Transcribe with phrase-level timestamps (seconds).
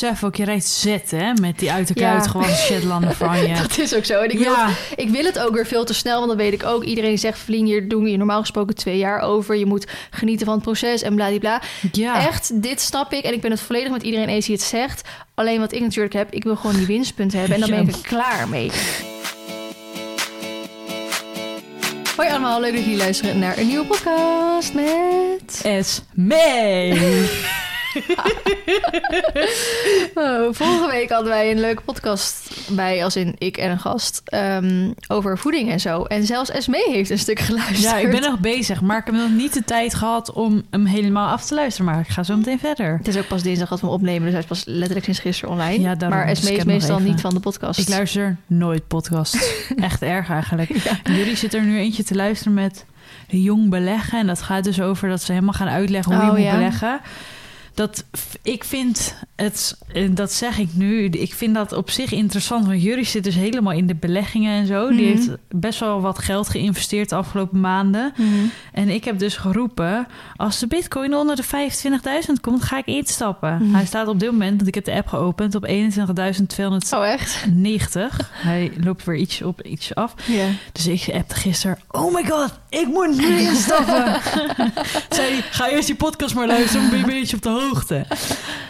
[0.00, 2.20] besef ook, je rijdt zet hè, met die uit de Ja.
[2.20, 3.54] gewoon Shetlander van je.
[3.62, 4.20] Dat is ook zo.
[4.20, 6.52] En ik, wil, ja, ik wil het ook weer veel te snel, want dan weet
[6.52, 6.84] ik ook...
[6.84, 9.56] iedereen zegt, Vlien, hier doen we je normaal gesproken twee jaar over.
[9.56, 11.62] Je moet genieten van het proces en bladibla.
[11.92, 12.26] ja.
[12.26, 13.24] Echt, dit snap ik.
[13.24, 15.08] En ik ben het volledig met iedereen eens die het zegt.
[15.34, 17.54] Alleen wat ik natuurlijk heb, ik wil gewoon die winstpunten hebben.
[17.54, 18.70] En dan ben ik er klaar mee.
[22.16, 25.60] Hoi allemaal, leuk dat jullie luisteren naar een nieuwe podcast met...
[25.62, 27.28] Es mee.
[30.14, 34.20] Oh, vorige week hadden wij een leuke podcast bij, als in ik en een gast,
[34.24, 36.02] ehm, over voeding en zo.
[36.02, 37.80] En zelfs Esmee heeft een stuk geluisterd.
[37.80, 40.84] Ja, ik ben nog bezig, maar ik heb nog niet de tijd gehad om hem
[40.86, 41.90] helemaal af te luisteren.
[41.92, 42.96] Maar ik ga zo meteen verder.
[42.96, 45.20] Het is ook pas dinsdag dat we hem opnemen, dus hij is pas letterlijk sinds
[45.20, 45.80] gisteren online.
[45.80, 47.78] Ja, daarom, maar dus Esmee ik is meestal niet van de podcast.
[47.80, 49.54] Ik luister nooit podcasts.
[49.76, 50.70] Echt erg eigenlijk.
[50.84, 51.12] Ja.
[51.12, 52.84] Jullie zitten er nu eentje te luisteren met
[53.26, 54.18] jong beleggen.
[54.18, 56.52] En dat gaat dus over dat ze helemaal gaan uitleggen hoe je Oh, moet ja.
[56.54, 57.00] beleggen.
[57.80, 58.04] Dat
[58.42, 62.66] ik vind het, en dat zeg ik nu, ik vind dat op zich interessant.
[62.66, 64.88] Want jullie zit dus helemaal in de beleggingen en zo.
[64.88, 65.16] Die Mhm.
[65.16, 68.12] heeft best wel wat geld geïnvesteerd de afgelopen maanden.
[68.16, 68.28] Mhm.
[68.72, 73.58] En ik heb dus geroepen, als de bitcoin onder de 25.000 komt, ga ik instappen.
[73.62, 73.74] Mhm.
[73.74, 77.46] Hij staat op dit moment, want ik heb de app geopend, op 21.200 Oh, echt?
[77.52, 78.30] 90.
[78.42, 80.14] Hij loopt weer iets op, iets af.
[80.72, 81.78] Dus ik appte gisteren...
[81.88, 84.20] Oh my god, ik moet nu instappen.
[85.16, 86.90] Zei ga eerst die podcast maar luisteren...
[86.90, 87.68] je een beetje op de hoogte.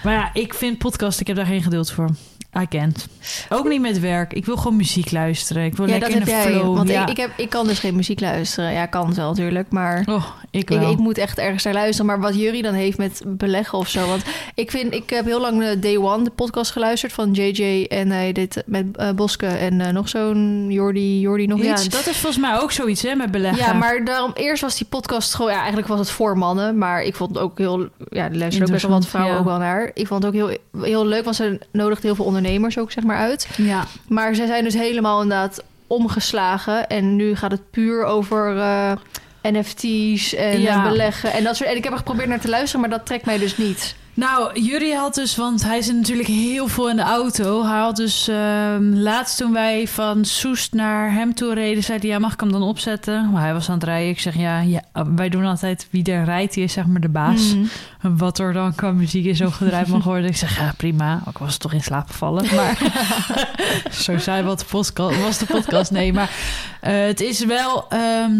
[0.02, 1.20] Maar ja, ik vind podcast...
[1.20, 2.10] Ik heb daar geen geduld voor.
[2.58, 3.06] I can't.
[3.48, 4.32] Ook niet met werk.
[4.32, 5.64] Ik wil gewoon muziek luisteren.
[5.64, 6.58] Ik wil Ja, lekker dat in heb de jij.
[6.58, 6.76] flow.
[6.76, 7.02] Want ja.
[7.02, 8.72] ik, ik, heb, ik kan dus geen muziek luisteren.
[8.72, 10.02] Ja, kan wel natuurlijk, maar...
[10.06, 10.90] Oh, ik wel.
[10.90, 12.06] ik moet echt ergens naar luisteren.
[12.06, 14.06] Maar wat Jury dan heeft met beleggen of zo.
[14.06, 14.22] Want
[14.54, 17.84] ik vind, ik heb heel lang de Day One, de podcast geluisterd van JJ.
[17.84, 21.88] En hij dit met eh, Boske en eh, nog zo'n Jordi, Jordi nog ja, iets.
[21.88, 23.64] dat is volgens mij ook zoiets, hè, met beleggen.
[23.66, 25.50] Ja, maar daarom eerst was die podcast gewoon...
[25.50, 26.78] Ja, eigenlijk was het voor mannen.
[26.78, 27.88] Maar ik vond het ook heel...
[28.08, 29.40] Ja, er luisteren ook best wel wat vrouwen ja.
[29.40, 29.90] ook wel naar.
[29.94, 32.38] Ik vond het ook heel, heel leuk, want ze nodigde heel veel ondernemers
[32.78, 33.48] ook zeg maar uit.
[33.56, 33.84] Ja.
[34.08, 36.88] Maar zij zijn dus helemaal inderdaad omgeslagen.
[36.88, 38.92] En nu gaat het puur over eh,
[39.42, 40.82] NFT's en Ja.
[40.88, 41.32] beleggen.
[41.32, 43.38] En, dat soort, en ik heb er geprobeerd naar te luisteren, maar dat trekt mij
[43.38, 43.94] dus niet.
[44.20, 47.64] Nou, Jury had dus, want hij zit natuurlijk heel veel in de auto.
[47.64, 52.08] Hij had dus ehm, laatst toen wij van Soest naar hem toe reden, zei hij:
[52.08, 53.30] Ja, mag ik hem dan opzetten?
[53.30, 54.08] Maar hij was aan het rijden.
[54.08, 54.82] Ik zeg: Ja, ja
[55.14, 57.54] wij doen altijd wie er rijdt, die is zeg maar de baas.
[57.54, 58.16] Mhm.
[58.16, 60.30] Wat er dan qua muziek in zo gedraaid mag worden.
[60.30, 61.22] Ik zeg: Ja, prima.
[61.28, 62.44] Ook was toch in slaap gevallen.
[62.56, 62.78] Maar
[64.04, 65.90] zo zei wat de podcast, was de podcast.
[65.90, 66.30] Nee, maar
[66.80, 67.86] eh, het is wel.
[67.88, 68.32] ehm,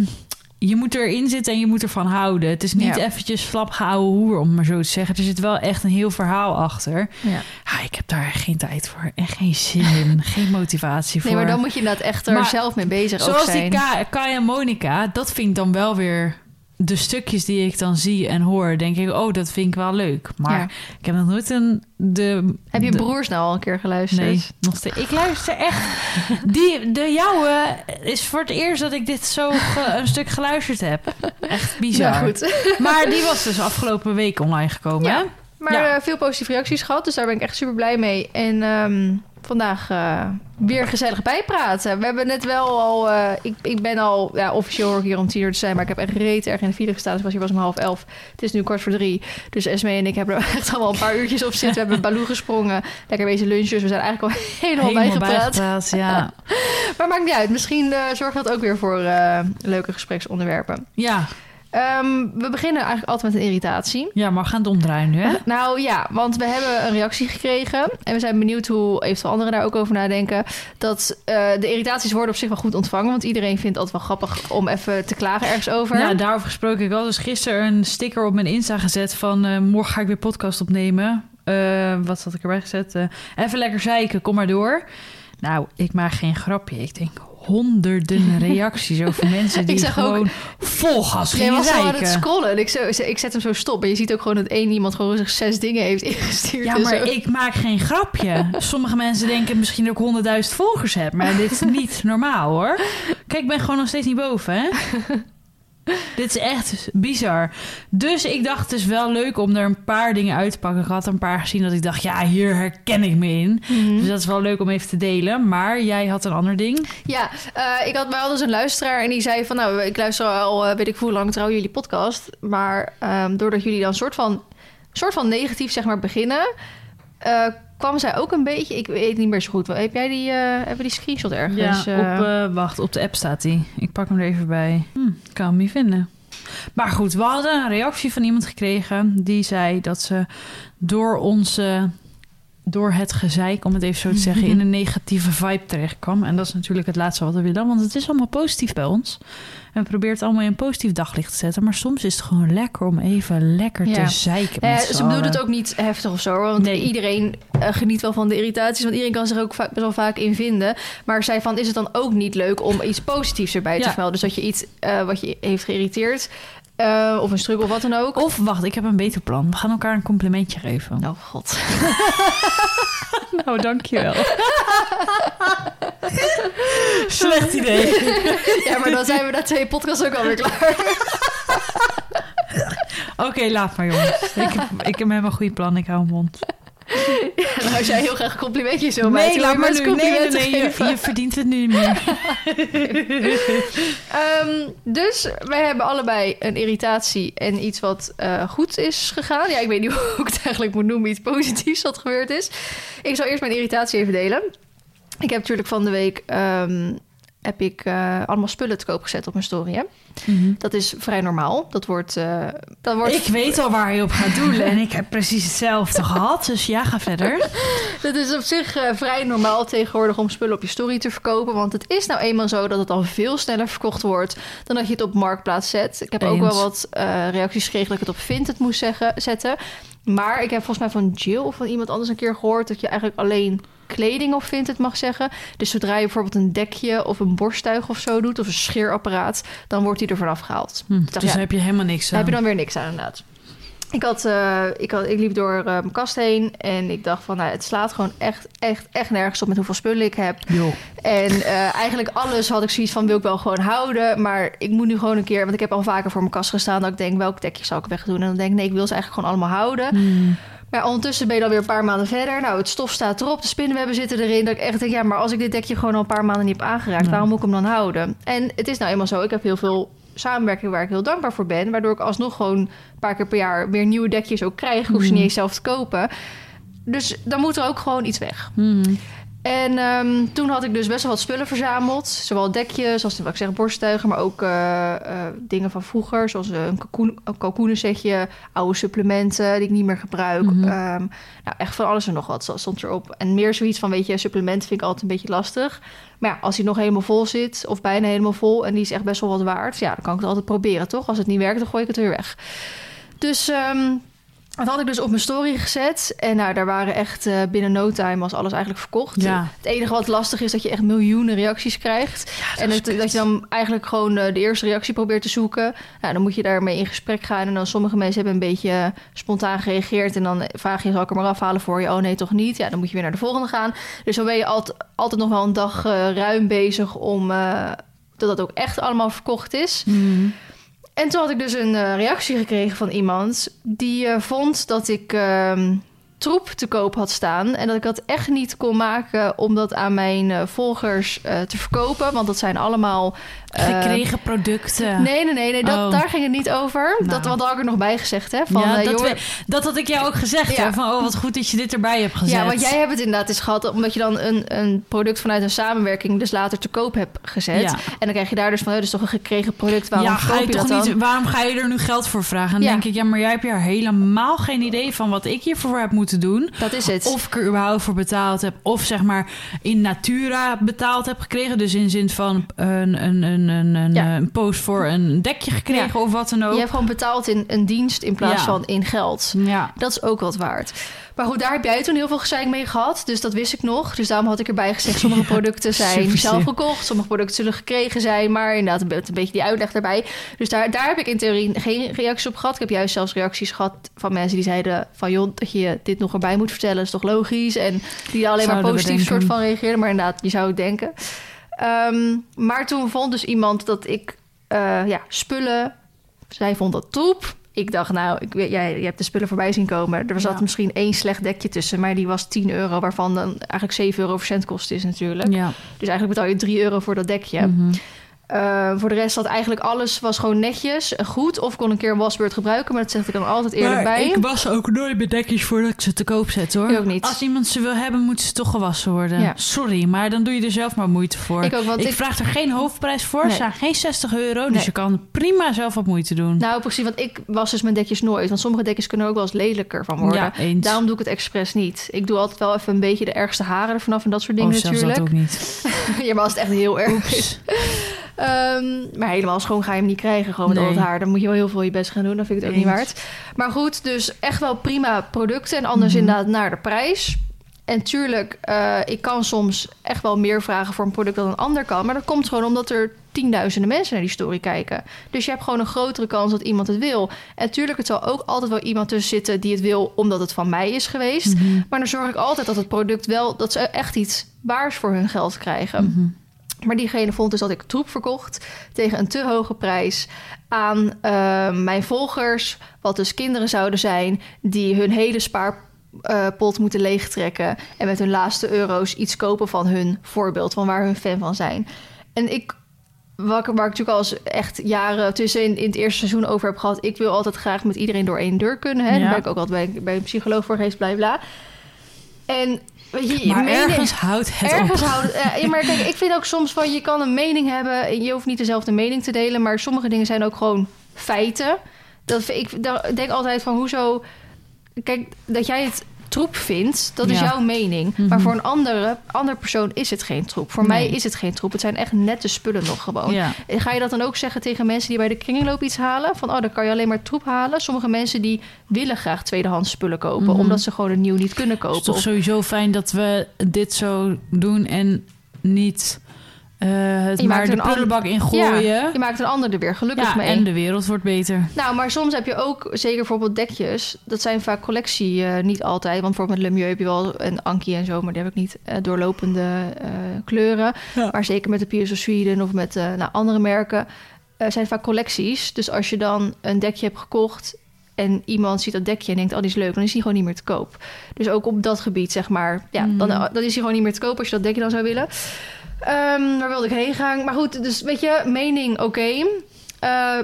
[0.62, 2.48] je moet erin zitten en je moet ervan houden.
[2.50, 3.04] Het is niet Ja.
[3.04, 5.14] eventjes flap gehouden hoer, om maar zo te zeggen.
[5.16, 7.08] Er zit wel echt een heel verhaal achter.
[7.20, 7.40] Ja.
[7.64, 10.22] Ah, ik heb daar geen tijd voor en geen zin in.
[10.34, 11.30] geen motivatie voor.
[11.30, 13.70] Nee, maar dan moet je inderdaad echt er Maar zelf mee bezig ook Zoals zijn.
[13.70, 16.36] die Ka- Kai en Monica, dat vind ik dan wel weer...
[16.82, 19.10] De stukjes die ik dan zie en hoor, denk ik...
[19.12, 20.28] oh, dat vind ik wel leuk.
[20.36, 20.68] Maar Ja.
[20.98, 21.82] ik heb nog nooit een...
[21.96, 24.20] De, Heb je de- broers nou al een keer geluisterd?
[24.26, 24.96] Nee, nog steeds.
[24.96, 25.86] Ik luister echt.
[26.54, 30.80] Die, de jouwe is voor het eerst dat ik dit zo ge- een stuk geluisterd
[30.80, 31.14] heb.
[31.40, 32.10] Echt bizar.
[32.10, 32.54] Nou goed.
[32.78, 35.10] Maar die was dus afgelopen week online gekomen.
[35.10, 35.24] Ja.
[35.58, 35.94] Maar Ja.
[35.96, 38.28] eh, veel positieve reacties gehad, dus daar ben ik echt super blij mee.
[38.32, 40.24] En ehm, vandaag eh,
[40.56, 41.98] weer gezellig bijpraten.
[41.98, 43.10] We hebben net wel al...
[43.10, 44.30] eh, ik, ik ben al...
[44.36, 46.60] Ja, officieel hoor hier om tien uur te zijn, maar ik heb echt reet erg
[46.60, 47.12] in de file gestaan.
[47.14, 48.04] Dus was hier was om half elf.
[48.30, 49.22] Het is nu kwart voor drie.
[49.50, 51.72] Dus Esme en ik hebben er echt allemaal een paar uurtjes op zitten.
[51.86, 52.82] We hebben Baloo gesprongen.
[53.08, 53.70] Lekker bezig lunchen.
[53.70, 55.56] Dus we zijn eigenlijk al helemaal, Helemaal bijgepraat.
[55.56, 56.30] bijgepraat, ja.
[56.98, 57.50] Maar maakt niet uit.
[57.50, 58.98] Misschien eh, zorgt dat ook weer voor
[59.60, 60.86] leuke gespreksonderwerpen.
[60.94, 61.26] ja.
[61.70, 64.10] Ehm, we beginnen eigenlijk altijd met een irritatie.
[64.14, 65.32] Ja, maar we gaan het omdraaien nu, hè?
[65.44, 67.90] Nou ja, want we hebben een reactie gekregen.
[68.02, 70.44] En we zijn benieuwd hoe eventueel anderen daar ook over nadenken.
[70.78, 73.10] Dat eh, de irritaties worden op zich wel goed ontvangen.
[73.10, 75.98] Want iedereen vindt het altijd wel grappig om even te klagen ergens over.
[75.98, 76.84] Ja, daarover gesproken.
[76.84, 79.44] Ik had dus gisteren een sticker op mijn Insta gezet van...
[79.44, 81.24] eh, morgen ga ik weer podcast opnemen.
[81.44, 82.94] Eh, wat had ik erbij gezet?
[83.36, 84.84] Even lekker zeiken, kom maar door.
[85.40, 86.76] Nou, ik maak geen grapje.
[86.82, 90.28] Ik denk honderden reacties over mensen die Ik zag ook- gewoon
[90.58, 92.50] vol gas gingen was aan het scrollen.
[92.50, 93.82] En ik, zo, ik zet hem zo stop.
[93.82, 96.64] En je ziet ook gewoon dat één iemand gewoon rustig zes dingen heeft ingestuurd.
[96.64, 98.48] Ja, maar ik maak geen grapje.
[98.58, 101.12] Sommige mensen denken misschien dat ik honderdduizend volgers heb.
[101.12, 102.80] Maar dit is niet normaal, hoor.
[103.26, 104.68] Kijk, ik ben gewoon nog steeds niet boven, hè?
[106.16, 107.50] Dit is echt bizar.
[107.88, 110.82] Dus ik dacht, het is wel leuk om er een paar dingen uit te pakken.
[110.82, 113.62] Ik had een paar gezien dat ik dacht, ja, hier herken ik me in.
[113.68, 113.96] Mhm.
[113.96, 115.48] Dus dat is wel leuk om even te delen.
[115.48, 116.88] Maar jij had een ander ding.
[117.04, 119.56] Ja, eh, ik had wel dus een luisteraar en die zei van...
[119.56, 122.28] nou, ik luister al eh, weet ik hoe lang trouw jullie podcast.
[122.40, 124.42] Maar ehm, doordat jullie dan soort van,
[124.92, 126.54] soort van negatief zeg maar beginnen...
[127.18, 127.46] eh,
[127.80, 128.76] kwam zij ook een beetje...
[128.76, 129.66] Ik weet niet meer zo goed.
[129.66, 131.84] Heb jij die, eh, hebben die screenshot ergens?
[131.84, 132.18] Ja, eh?
[132.18, 133.64] op, eh, wacht, op de app staat die.
[133.76, 134.82] Ik pak hem er even bij.
[134.92, 136.08] Hm, kan hem niet vinden.
[136.74, 140.26] Maar goed, we hadden een reactie van iemand gekregen die zei dat ze
[140.78, 141.90] door onze
[142.64, 146.24] door het gezeik, om het even zo te zeggen, in een negatieve vibe terecht kwam.
[146.24, 148.84] En dat is natuurlijk het laatste wat we willen, want het is allemaal positief bij
[148.84, 149.18] ons.
[149.72, 151.64] En we proberen het allemaal in een positief daglicht te zetten.
[151.64, 154.04] Maar soms is het gewoon lekker om even lekker Ja.
[154.06, 154.62] te zeiken.
[154.62, 156.82] Eh, ze z'n bedoelen het ook niet heftig of zo, want Nee.
[156.82, 160.18] iedereen eh, geniet wel van de irritaties, want iedereen kan zich ook best wel vaak
[160.18, 160.74] in vinden.
[161.04, 163.92] Maar zij van, is het dan ook niet leuk om iets positiefs erbij te Ja.
[163.92, 164.20] vermelden?
[164.20, 166.30] Dus dat je iets eh, wat je heeft geïrriteerd,
[166.80, 168.16] eh, of een struggle of wat dan ook.
[168.16, 169.50] Of wacht, ik heb een beter plan.
[169.50, 171.04] We gaan elkaar een complimentje geven.
[171.04, 171.58] Oh god.
[173.44, 174.14] Nou, dankjewel.
[177.06, 177.86] Slecht idee.
[178.68, 180.76] ja, maar dan zijn we na twee podcasts ook alweer klaar.
[183.16, 184.22] Oké, laat maar jongens.
[184.22, 185.76] Ik heb, ik heb helemaal een goede plan.
[185.76, 186.38] Ik hou mijn mond.
[187.62, 189.76] nou, als jij heel graag complimentjes wil maken, Nee, laat maar nu.
[189.76, 190.50] Nee, nee, complimenten nee.
[190.50, 190.88] Je, geven.
[190.88, 192.02] je verdient het nu niet meer.
[194.10, 199.50] Ehm, dus wij hebben allebei een irritatie en iets wat eh, goed is gegaan.
[199.50, 201.10] Ja, ik weet niet hoe ik het eigenlijk moet noemen.
[201.10, 202.50] Iets positiefs wat gebeurd is.
[203.02, 204.42] Ik zal eerst mijn irritatie even delen.
[205.18, 206.92] Ik heb natuurlijk van de week ehm,
[207.42, 209.72] heb ik, eh, allemaal spullen te koop gezet op mijn story.
[209.72, 209.82] Hè?
[210.58, 211.66] Dat is vrij normaal.
[211.70, 212.16] Dat wordt...
[212.16, 212.46] eh,
[212.80, 214.64] dat wordt Ik weet al waar je op gaat doelen.
[214.64, 216.44] En ik heb precies hetzelfde gehad.
[216.44, 217.48] Dus ja, ga verder.
[218.00, 221.54] Het is op zich eh, vrij normaal tegenwoordig om spullen op je story te verkopen.
[221.54, 224.86] Want het is nou eenmaal zo dat het al veel sneller verkocht wordt dan dat
[224.86, 226.00] je het op Marktplaats zet.
[226.00, 226.86] Ik heb ook wel wat
[227.30, 229.56] reacties gekregen dat ik het op Vinted moest zeggen, zetten.
[230.04, 232.80] Maar ik heb volgens mij van Jill of van iemand anders een keer gehoord dat
[232.80, 233.60] je eigenlijk alleen
[233.94, 235.30] kleding op Vinted mag zeggen.
[235.56, 239.42] Dus zodra je bijvoorbeeld een dekje of een borsttuig of zo doet, of een scheerapparaat,
[239.66, 240.84] dan wordt die er vanaf gehaald.
[240.86, 242.18] Hm, Ik dus dacht, ja, heb je helemaal niks aan.
[242.18, 243.22] heb je dan weer niks aan, inderdaad.
[243.90, 247.22] Ik, had, eh, ik, had, ik liep door eh, mijn kast heen en ik dacht
[247.22, 247.36] van...
[247.36, 250.38] Nou, het slaat gewoon echt, echt, echt nergens op met hoeveel spullen ik heb.
[251.02, 254.22] En eh, eigenlijk alles had ik zoiets van, wil ik wel gewoon houden.
[254.22, 255.40] Maar ik moet nu gewoon een keer...
[255.40, 257.18] Want ik heb al vaker voor mijn kast gestaan dat ik denk...
[257.18, 258.20] welk dekje zal ik wegdoen?
[258.20, 259.96] En dan denk ik, nee, ik wil ze eigenlijk gewoon allemaal houden.
[259.96, 260.32] Hm.
[260.70, 262.40] Maar ondertussen ben je dan weer een paar maanden verder.
[262.40, 264.44] Nou, het stof staat erop, de spinnenwebben zitten erin.
[264.44, 266.44] Dat ik echt denk, ja, maar als ik dit dekje gewoon al een paar maanden
[266.44, 267.04] niet heb aangeraakt...
[267.04, 267.10] Ja.
[267.10, 268.16] waarom moet ik hem dan houden?
[268.24, 271.32] En het is nou eenmaal zo, ik heb heel veel samenwerking waar ik heel dankbaar
[271.32, 271.70] voor ben.
[271.70, 272.68] Waardoor ik alsnog gewoon een
[273.00, 274.88] paar keer per jaar weer nieuwe dekjes ook krijg.
[274.88, 276.08] Ik hoef ze niet eens zelf te kopen.
[276.84, 278.50] Dus dan moet er ook gewoon iets weg.
[278.54, 278.94] Hm.
[279.42, 282.08] En ehm, toen had ik dus best wel wat spullen verzameld.
[282.08, 286.28] Zowel dekjes, als wat ik zeg, borsttuigen, maar ook eh, eh, dingen van vroeger.
[286.28, 290.42] Zoals een, kalkoen, een kalkoenensetje, oude supplementen die ik niet meer gebruik.
[290.42, 290.64] Mhm.
[290.64, 291.06] Ehm,
[291.44, 293.14] nou, echt van alles en nog wat stond erop.
[293.18, 295.82] En meer zoiets van, weet je, supplementen vind ik altijd een beetje lastig.
[296.18, 298.66] Maar ja, als die nog helemaal vol zit, of bijna helemaal vol...
[298.66, 300.88] en die is echt best wel wat waard, ja, dan kan ik het altijd proberen,
[300.88, 301.08] toch?
[301.08, 302.38] Als het niet werkt, dan gooi ik het weer weg.
[303.18, 303.48] Dus...
[303.48, 303.92] ehm,
[304.64, 306.14] dat had ik dus op mijn story gezet.
[306.16, 309.22] En nou, daar waren echt eh, binnen no time was alles eigenlijk verkocht.
[309.22, 309.46] Ja.
[309.56, 312.32] Het enige wat lastig is dat je echt miljoenen reacties krijgt.
[312.58, 315.74] en het- dat je dan eigenlijk gewoon eh, de eerste reactie probeert te zoeken.
[316.00, 317.46] Nou, dan moet je daarmee in gesprek gaan.
[317.46, 320.16] En dan sommige mensen hebben een beetje spontaan gereageerd.
[320.16, 321.88] En dan vraag je, zal ik er maar afhalen voor je?
[321.92, 322.56] Oh nee, toch niet?
[322.56, 323.74] Ja, dan moet je weer naar de volgende gaan.
[324.04, 327.30] Dus dan ben je altijd, altijd nog wel een dag eh, ruim bezig om...
[327.30, 327.70] eh,
[328.16, 329.82] dat dat ook echt allemaal verkocht is.
[329.86, 330.26] Hm.
[331.00, 334.88] En toen had ik dus een eh, reactie gekregen van iemand die eh, vond dat
[334.88, 335.74] ik ehm,
[336.20, 337.54] troep te koop had staan.
[337.54, 341.40] En dat ik dat echt niet kon maken om dat aan mijn eh, volgers eh,
[341.40, 342.12] te verkopen.
[342.12, 343.14] Want dat zijn allemaal.
[343.50, 345.02] eh, Gekregen producten.
[345.02, 345.90] Nee, nee, nee, nee dat, Oh.
[345.90, 346.96] daar ging het niet over.
[346.98, 347.10] Nou.
[347.10, 348.40] Dat wat had ik er nog bij gezegd, hè?
[348.46, 350.56] Van, ja, dat, jongen- we- dat had ik jou ook gezegd.
[350.56, 350.72] Ja.
[350.72, 352.34] Van, oh, wat goed dat je dit erbij hebt gezet.
[352.34, 355.42] Ja, want jij hebt het inderdaad eens gehad, omdat je dan een, een product vanuit
[355.42, 357.60] een samenwerking dus later te koop hebt gezet.
[357.62, 357.70] Ja.
[357.72, 360.08] En dan krijg je daar dus van, oh, dat is toch een gekregen product, waarom
[360.08, 360.80] ja, ga je je toch dan?
[360.82, 362.54] niet, waarom ga je er nu geld voor vragen?
[362.54, 365.42] En dan denk ik, ja, maar jij hebt hier helemaal geen idee van wat ik
[365.42, 366.50] hiervoor heb moeten doen.
[366.58, 367.06] Dat is het.
[367.06, 368.54] Of ik er überhaupt voor betaald heb.
[368.62, 369.30] Of zeg maar
[369.62, 371.58] in natura betaald heb gekregen.
[371.58, 374.16] Dus in zin van een, een, een, een, een, Ja.
[374.16, 376.52] een post voor een dekje gekregen of wat dan ook.
[376.52, 378.44] Je hebt gewoon betaald in een dienst in plaats Ja.
[378.44, 379.34] van in geld.
[379.36, 379.72] Ja.
[379.76, 380.72] Dat is ook wat waard.
[381.20, 383.02] Maar goed, daar heb jij toen heel veel gezeik mee gehad.
[383.04, 383.94] Dus dat wist ik nog.
[383.94, 384.98] Dus daarom had ik erbij gezegd...
[384.98, 386.84] sommige producten zijn zelf gekocht.
[386.84, 388.32] Sommige producten zullen gekregen zijn.
[388.32, 390.04] Maar inderdaad, een be- een beetje die uitleg daarbij.
[390.36, 392.54] Dus daar, daar heb ik in theorie geen reacties op gehad.
[392.54, 394.88] Ik heb juist zelfs reacties gehad van mensen die zeiden...
[394.92, 397.56] van joh, dat je dit nog erbij moet vertellen is toch logisch?
[397.56, 399.78] En die alleen maar Zouden positief soort van reageerden.
[399.78, 400.92] Maar inderdaad, je zou het denken.
[401.50, 404.16] Ehm, maar toen vond dus iemand dat ik
[404.48, 405.74] eh, ja, spullen...
[406.28, 407.34] Zij vond dat troep.
[407.52, 410.08] Ik dacht, nou, ik, weet- jij, je hebt de spullen voorbij zien komen.
[410.08, 410.40] Er zat Ja.
[410.40, 414.16] misschien één slecht dekje tussen, maar die was 10 euro, waarvan dan eigenlijk 7 euro
[414.16, 415.32] verzendkosten is natuurlijk.
[415.32, 415.52] ja.
[415.78, 417.46] Dus eigenlijk betaal je 3 euro voor dat dekje.
[417.46, 417.72] Mhm.
[418.30, 421.38] Eh, voor de rest had eigenlijk alles was gewoon netjes en goed.
[421.40, 423.82] Of kon een keer een wasbeurt gebruiken, maar dat zeg ik dan altijd eerlijk maar
[423.82, 424.06] bij.
[424.08, 426.70] ik was ook nooit met dekjes voordat ik ze te koop zet, hoor.
[426.70, 427.04] Ik ook niet.
[427.04, 429.20] Als iemand ze wil hebben, moeten ze toch gewassen worden.
[429.20, 429.32] Ja.
[429.36, 431.44] Sorry, maar dan doe je er zelf maar moeite voor.
[431.44, 433.22] Ik ook, want ik, ik- vraag er geen hoofdprijs voor.
[433.22, 433.30] Nee.
[433.30, 434.64] Ze zijn geen 60 euro, dus Nee.
[434.64, 436.36] je kan prima zelf wat moeite doen.
[436.36, 438.28] Nou, precies, want ik was dus mijn dekjes nooit.
[438.28, 440.20] Want sommige dekjes kunnen er ook wel eens lelijker van worden.
[440.20, 440.64] ja, eens.
[440.64, 441.88] Daarom doe ik het expres niet.
[441.90, 444.36] Ik doe altijd wel even een beetje de ergste haren ervan af en dat soort
[444.36, 444.98] dingen oh, zelfs natuurlijk.
[444.98, 445.62] dat ook niet.
[446.06, 447.38] ja, maar als het echt heel erg is.
[448.20, 450.72] Ehm, maar helemaal schoon ga je hem niet krijgen, gewoon met al Nee.
[450.74, 450.98] het haar.
[450.98, 452.58] Dan moet je wel heel veel je best gaan doen, dan vind ik het ook
[452.64, 453.02] niet waard.
[453.36, 455.58] Maar goed, dus echt wel prima producten.
[455.58, 456.00] En anders Mhm.
[456.00, 457.18] inderdaad naar de prijs.
[457.64, 461.34] En tuurlijk, eh, ik kan soms echt wel meer vragen voor een product dan een
[461.34, 461.84] ander kan.
[461.86, 464.82] Maar dat komt gewoon omdat er tienduizenden mensen naar die story kijken.
[465.10, 467.10] Dus je hebt gewoon een grotere kans dat iemand het wil.
[467.34, 470.32] En tuurlijk, het zal ook altijd wel iemand tussen zitten die het wil omdat het
[470.32, 471.34] van mij is geweest.
[471.34, 471.54] Mhm.
[471.68, 474.92] Maar dan zorg ik altijd dat het product wel, dat ze echt iets waars voor
[474.92, 475.84] hun geld krijgen.
[475.84, 476.06] Mhm.
[476.66, 480.08] Maar diegene vond dus dat ik troep verkocht tegen een te hoge prijs
[480.48, 482.58] aan eh, mijn volgers.
[482.80, 487.56] Wat dus kinderen zouden zijn die hun hele spaarpot moeten leegtrekken.
[487.78, 491.34] En met hun laatste euro's iets kopen van hun voorbeeld, van waar hun fan van
[491.34, 491.66] zijn.
[492.12, 492.54] En ik,
[493.16, 496.24] waar, ik- waar ik natuurlijk al eens echt jaren tussen in, in het eerste seizoen
[496.26, 496.84] over heb gehad.
[496.84, 498.86] Ik wil altijd graag met iedereen door één deur kunnen.
[498.86, 498.92] Hè?
[498.94, 498.98] Ja.
[499.00, 501.20] Daar ben ik ook altijd bij, bij een psycholoog voor geweest, bla bla.
[502.26, 502.60] En
[502.90, 504.88] je, je Maar mening- ergens houdt het Ergens op.
[504.88, 505.10] houden.
[505.40, 507.86] ja, maar kijk, ik vind ook soms van je kan een mening hebben.
[507.86, 509.42] en Je hoeft niet dezelfde mening te delen.
[509.42, 511.56] Maar sommige dingen zijn ook gewoon feiten.
[512.04, 514.04] Dat, vind ik daar denk altijd van hoezo.
[514.82, 517.24] Kijk, dat jij het troep vindt, dat is Ja.
[517.24, 517.96] jouw mening.
[517.96, 518.08] Mhm.
[518.08, 520.50] Maar voor een andere, andere persoon is het geen troep.
[520.52, 520.88] Voor Nee.
[520.88, 521.52] mij is het geen troep.
[521.52, 523.12] Het zijn echt nette spullen nog gewoon.
[523.12, 523.32] Ja.
[523.46, 526.10] En Ga je dat dan ook zeggen tegen mensen die bij de kringloop iets halen?
[526.16, 527.60] Van, oh, dan kan je alleen maar troep halen.
[527.60, 530.26] Sommige mensen die willen graag tweedehands spullen kopen...
[530.26, 530.40] Mhm.
[530.40, 531.84] omdat ze gewoon een nieuw niet kunnen Het is kopen.
[531.92, 535.04] toch sowieso fijn dat we dit zo doen en
[535.40, 536.00] niet
[536.66, 538.62] het Je maar maakt de prullenbak ingooien.
[538.62, 540.26] Ja, je maakt een ander er weer gelukkig Ja, mee.
[540.28, 541.48] en de wereld wordt beter.
[541.56, 545.62] Nou, maar soms heb je ook, zeker bijvoorbeeld dekjes, dat zijn vaak collectie, eh, niet
[545.62, 546.00] altijd.
[546.00, 548.36] Want bijvoorbeeld met Lemieux heb je wel een Anki en zo, maar die heb ik
[548.38, 549.40] niet eh, doorlopende
[549.78, 549.88] eh,
[550.24, 550.72] kleuren.
[550.94, 551.08] Ja.
[551.12, 553.86] Maar zeker met de Piers of Sweden of met eh, nou, andere merken
[554.36, 555.52] eh, zijn het vaak collecties.
[555.52, 557.56] Dus als je dan een dekje hebt gekocht
[557.94, 560.16] en iemand ziet dat dekje en denkt, oh, die is leuk, dan is die gewoon
[560.16, 560.76] niet meer te koop.
[561.14, 563.92] Dus ook op dat gebied, zeg maar, ja, dan, dan is die gewoon niet meer
[563.92, 565.06] te koop als je dat dekje dan zou willen.
[565.80, 567.24] Ehm, waar wilde ik heen gaan?
[567.24, 569.00] Maar goed, dus weet je, mening oké.
[569.00, 569.24] Eh,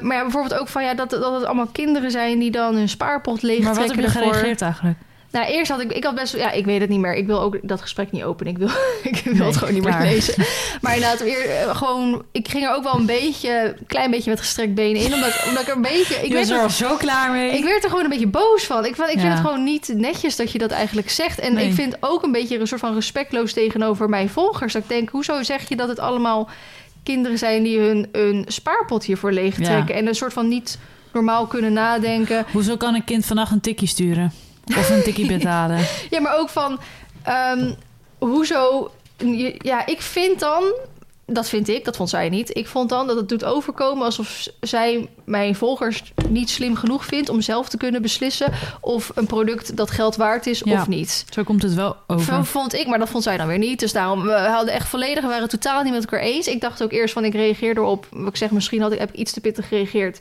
[0.00, 2.88] maar ja, bijvoorbeeld ook van ja, dat, dat het allemaal kinderen zijn die dan hun
[2.88, 4.22] spaarpot Maar wat heb je ervoor.
[4.22, 4.98] gereageerd eigenlijk?
[5.30, 7.14] Nou, eerst had ik, ik had best, ja, ik weet het niet meer.
[7.14, 8.52] Ik wil ook dat gesprek niet openen.
[8.52, 8.68] Ik wil,
[9.12, 10.00] ik wil Nee, het gewoon niet klaar.
[10.02, 10.44] meer lezen.
[10.80, 14.30] Maar inderdaad, weer eh, gewoon, ik ging er ook wel een beetje, een klein beetje
[14.30, 16.70] met gestrekt benen in, omdat, ik- omdat ik er een beetje, ik werd er, al
[16.70, 17.50] zo klaar mee.
[17.50, 18.84] ik werd er gewoon een beetje boos van.
[18.84, 21.38] Ik, ik vind het gewoon niet netjes dat je dat eigenlijk zegt.
[21.38, 21.66] En Nee.
[21.68, 24.72] ik vind ook een beetje een soort van respectloos tegenover mijn volgers.
[24.72, 26.48] Dat ik denk, hoezo zeg je dat het allemaal
[27.02, 30.78] kinderen zijn die hun, hun spaarpot hiervoor leegtrekken en een soort van niet
[31.12, 32.44] normaal kunnen nadenken.
[32.52, 34.32] Hoezo kan een kind vannacht een tikkie sturen?
[34.66, 35.86] Of een tikkie betalen?
[36.10, 36.78] Ja, maar ook van
[37.22, 37.72] ehm,
[38.18, 38.90] hoezo.
[39.58, 40.72] Ja, ik vind dan.
[41.28, 42.56] Dat vind ik, dat vond zij niet.
[42.56, 47.28] Ik vond dan dat het doet overkomen alsof zij mijn volgers niet slim genoeg vindt
[47.28, 50.80] om zelf te kunnen beslissen of een product dat geld waard is Ja.
[50.80, 51.24] of niet.
[51.30, 52.44] Zo komt het wel Zo over.
[52.44, 53.80] vond ik, maar dat vond zij dan weer niet.
[53.80, 56.46] Dus daarom, we hadden echt volledig, we waren het totaal niet met elkaar eens.
[56.46, 58.06] Ik dacht ook eerst van, ik reageer erop.
[58.26, 60.20] Ik zeg, misschien had ik, heb ik iets te pittig gereageerd.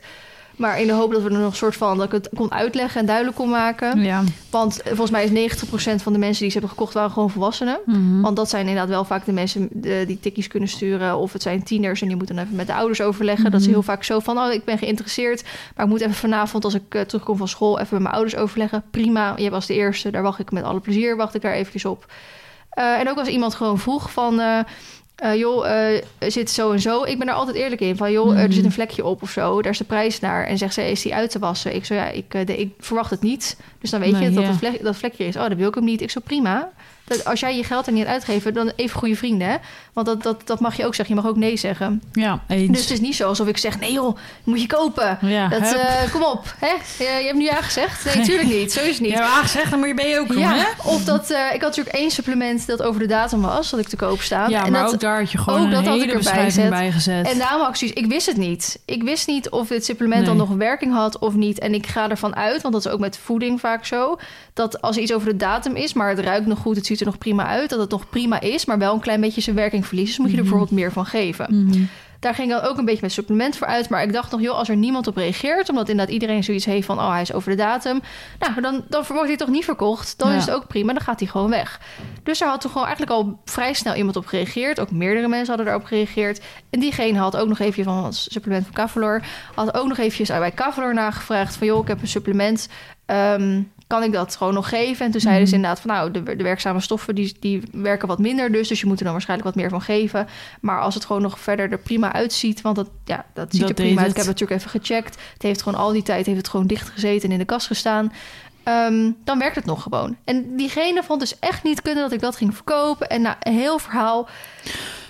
[0.56, 2.52] Maar in de hoop dat we er nog een soort van, dat ik het kon
[2.52, 4.00] uitleggen en duidelijk kon maken.
[4.02, 4.22] Ja.
[4.50, 7.30] Want eh, volgens mij is 90% van de mensen die ze hebben gekocht waren gewoon
[7.30, 7.78] volwassenen.
[7.86, 8.20] Mhm.
[8.20, 9.68] Want dat zijn inderdaad wel vaak de mensen
[10.06, 11.16] die tikkies kunnen sturen.
[11.16, 13.50] Of het zijn tieners en die moeten dan even met de ouders overleggen.
[13.50, 13.74] Dat is Mhm.
[13.74, 15.42] heel vaak zo van, oh, ik ben geïnteresseerd.
[15.76, 18.36] Maar ik moet even vanavond, als ik eh, terugkom van school, even met mijn ouders
[18.36, 18.82] overleggen.
[18.90, 20.10] Prima, je was de eerste.
[20.10, 22.06] Daar wacht ik met alle plezier, wacht ik daar eventjes op.
[22.70, 24.40] Eh, en ook als iemand gewoon vroeg van...
[25.16, 27.02] eh, joh, eh, zit zo en zo.
[27.04, 27.96] Ik ben er altijd eerlijk in.
[27.96, 28.52] Van, joh, er Mhm.
[28.52, 29.62] zit een vlekje op of zo.
[29.62, 30.46] Daar is de prijs naar.
[30.46, 31.74] En zegt ze, is die uit te wassen?
[31.74, 33.56] Ik zo, ja, ik, eh, de- ik verwacht het niet.
[33.80, 35.36] Dus dan weet Nee, je dat dat, vlek, dat vlekje is.
[35.36, 36.00] Oh, dat wil ik hem niet.
[36.00, 36.72] Ik zo, prima.
[37.06, 39.48] Dat, als jij je geld er niet uitgeeft, dan even goede vrienden.
[39.48, 39.56] Hè?
[39.92, 41.14] Want dat, dat, dat mag je ook zeggen.
[41.14, 42.02] Je mag ook nee zeggen.
[42.12, 42.70] Ja, eens.
[42.70, 45.18] Dus het is niet zo alsof ik zeg, nee joh, moet je kopen.
[45.20, 47.04] ja, Dat, eh, kom op, hè?
[47.04, 48.04] Je, je hebt nu ja gezegd.
[48.04, 48.72] Nee, natuurlijk niet.
[48.72, 49.10] Zo is het niet.
[49.10, 50.54] Ja, maar gezegd, dan moet je ben je ook doen, hè?
[50.56, 53.80] Ja, of dat eh, ik had natuurlijk één supplement dat over de datum was, dat
[53.80, 54.50] ik te koop staan.
[54.50, 56.70] Ja, en maar dat, ook daar had je gewoon ook dat had ik erbij gezet.
[56.70, 57.30] bij gezet.
[57.30, 58.78] En daarom had ik wist het niet.
[58.84, 61.58] Ik wist niet of dit supplement dan nog werking had of niet.
[61.58, 64.18] En ik ga ervan uit, want dat is ook met voeding vaak zo,
[64.56, 67.00] dat als er iets over de datum is, maar het ruikt nog goed, het ziet
[67.00, 69.56] er nog prima uit, dat het nog prima is, maar wel een klein beetje zijn
[69.56, 70.08] werking verliest.
[70.08, 70.50] Dus moet je er Mhm.
[70.50, 71.46] bijvoorbeeld meer van geven.
[71.66, 71.82] Mhm.
[72.20, 73.88] Daar ging dan ook een beetje met supplement voor uit.
[73.88, 75.68] Maar ik dacht nog, joh, als er niemand op reageert...
[75.68, 76.98] omdat inderdaad iedereen zoiets heeft van...
[76.98, 78.00] oh, hij is over de datum.
[78.38, 80.18] Nou, dan, dan wordt hij toch niet verkocht.
[80.18, 80.36] Dan Ja.
[80.36, 81.80] is het ook prima, dan gaat hij gewoon weg.
[82.22, 84.80] Dus daar had toen gewoon eigenlijk al vrij snel iemand op gereageerd.
[84.80, 86.40] Ook meerdere mensen hadden erop gereageerd.
[86.70, 89.22] En diegene had ook nog even van het supplement van Cavalor...
[89.54, 91.66] had ook nog eventjes bij Cavalor nagevraagd van...
[91.66, 92.68] joh, ik heb een supplement...
[93.06, 95.06] Ehm, kan ik dat gewoon nog geven?
[95.06, 95.64] En toen zeiden ze Mhm.
[95.64, 95.90] inderdaad van...
[95.94, 98.68] nou, de, de werkzame stoffen die, die werken wat minder dus...
[98.68, 100.26] dus je moet er dan waarschijnlijk wat meer van geven.
[100.60, 102.60] Maar als het gewoon nog verder er prima uitziet...
[102.60, 104.10] want dat, ja, dat ziet Dat er prima uit.
[104.10, 105.16] Ik heb het natuurlijk even gecheckt.
[105.32, 107.66] Het heeft gewoon al die tijd heeft het gewoon dicht gezeten en in de kast
[107.66, 108.12] gestaan.
[108.62, 110.16] Ehm, dan werkt het nog gewoon.
[110.24, 113.08] En diegene vond dus echt niet kunnen dat ik dat ging verkopen.
[113.08, 114.28] En nou, een heel verhaal.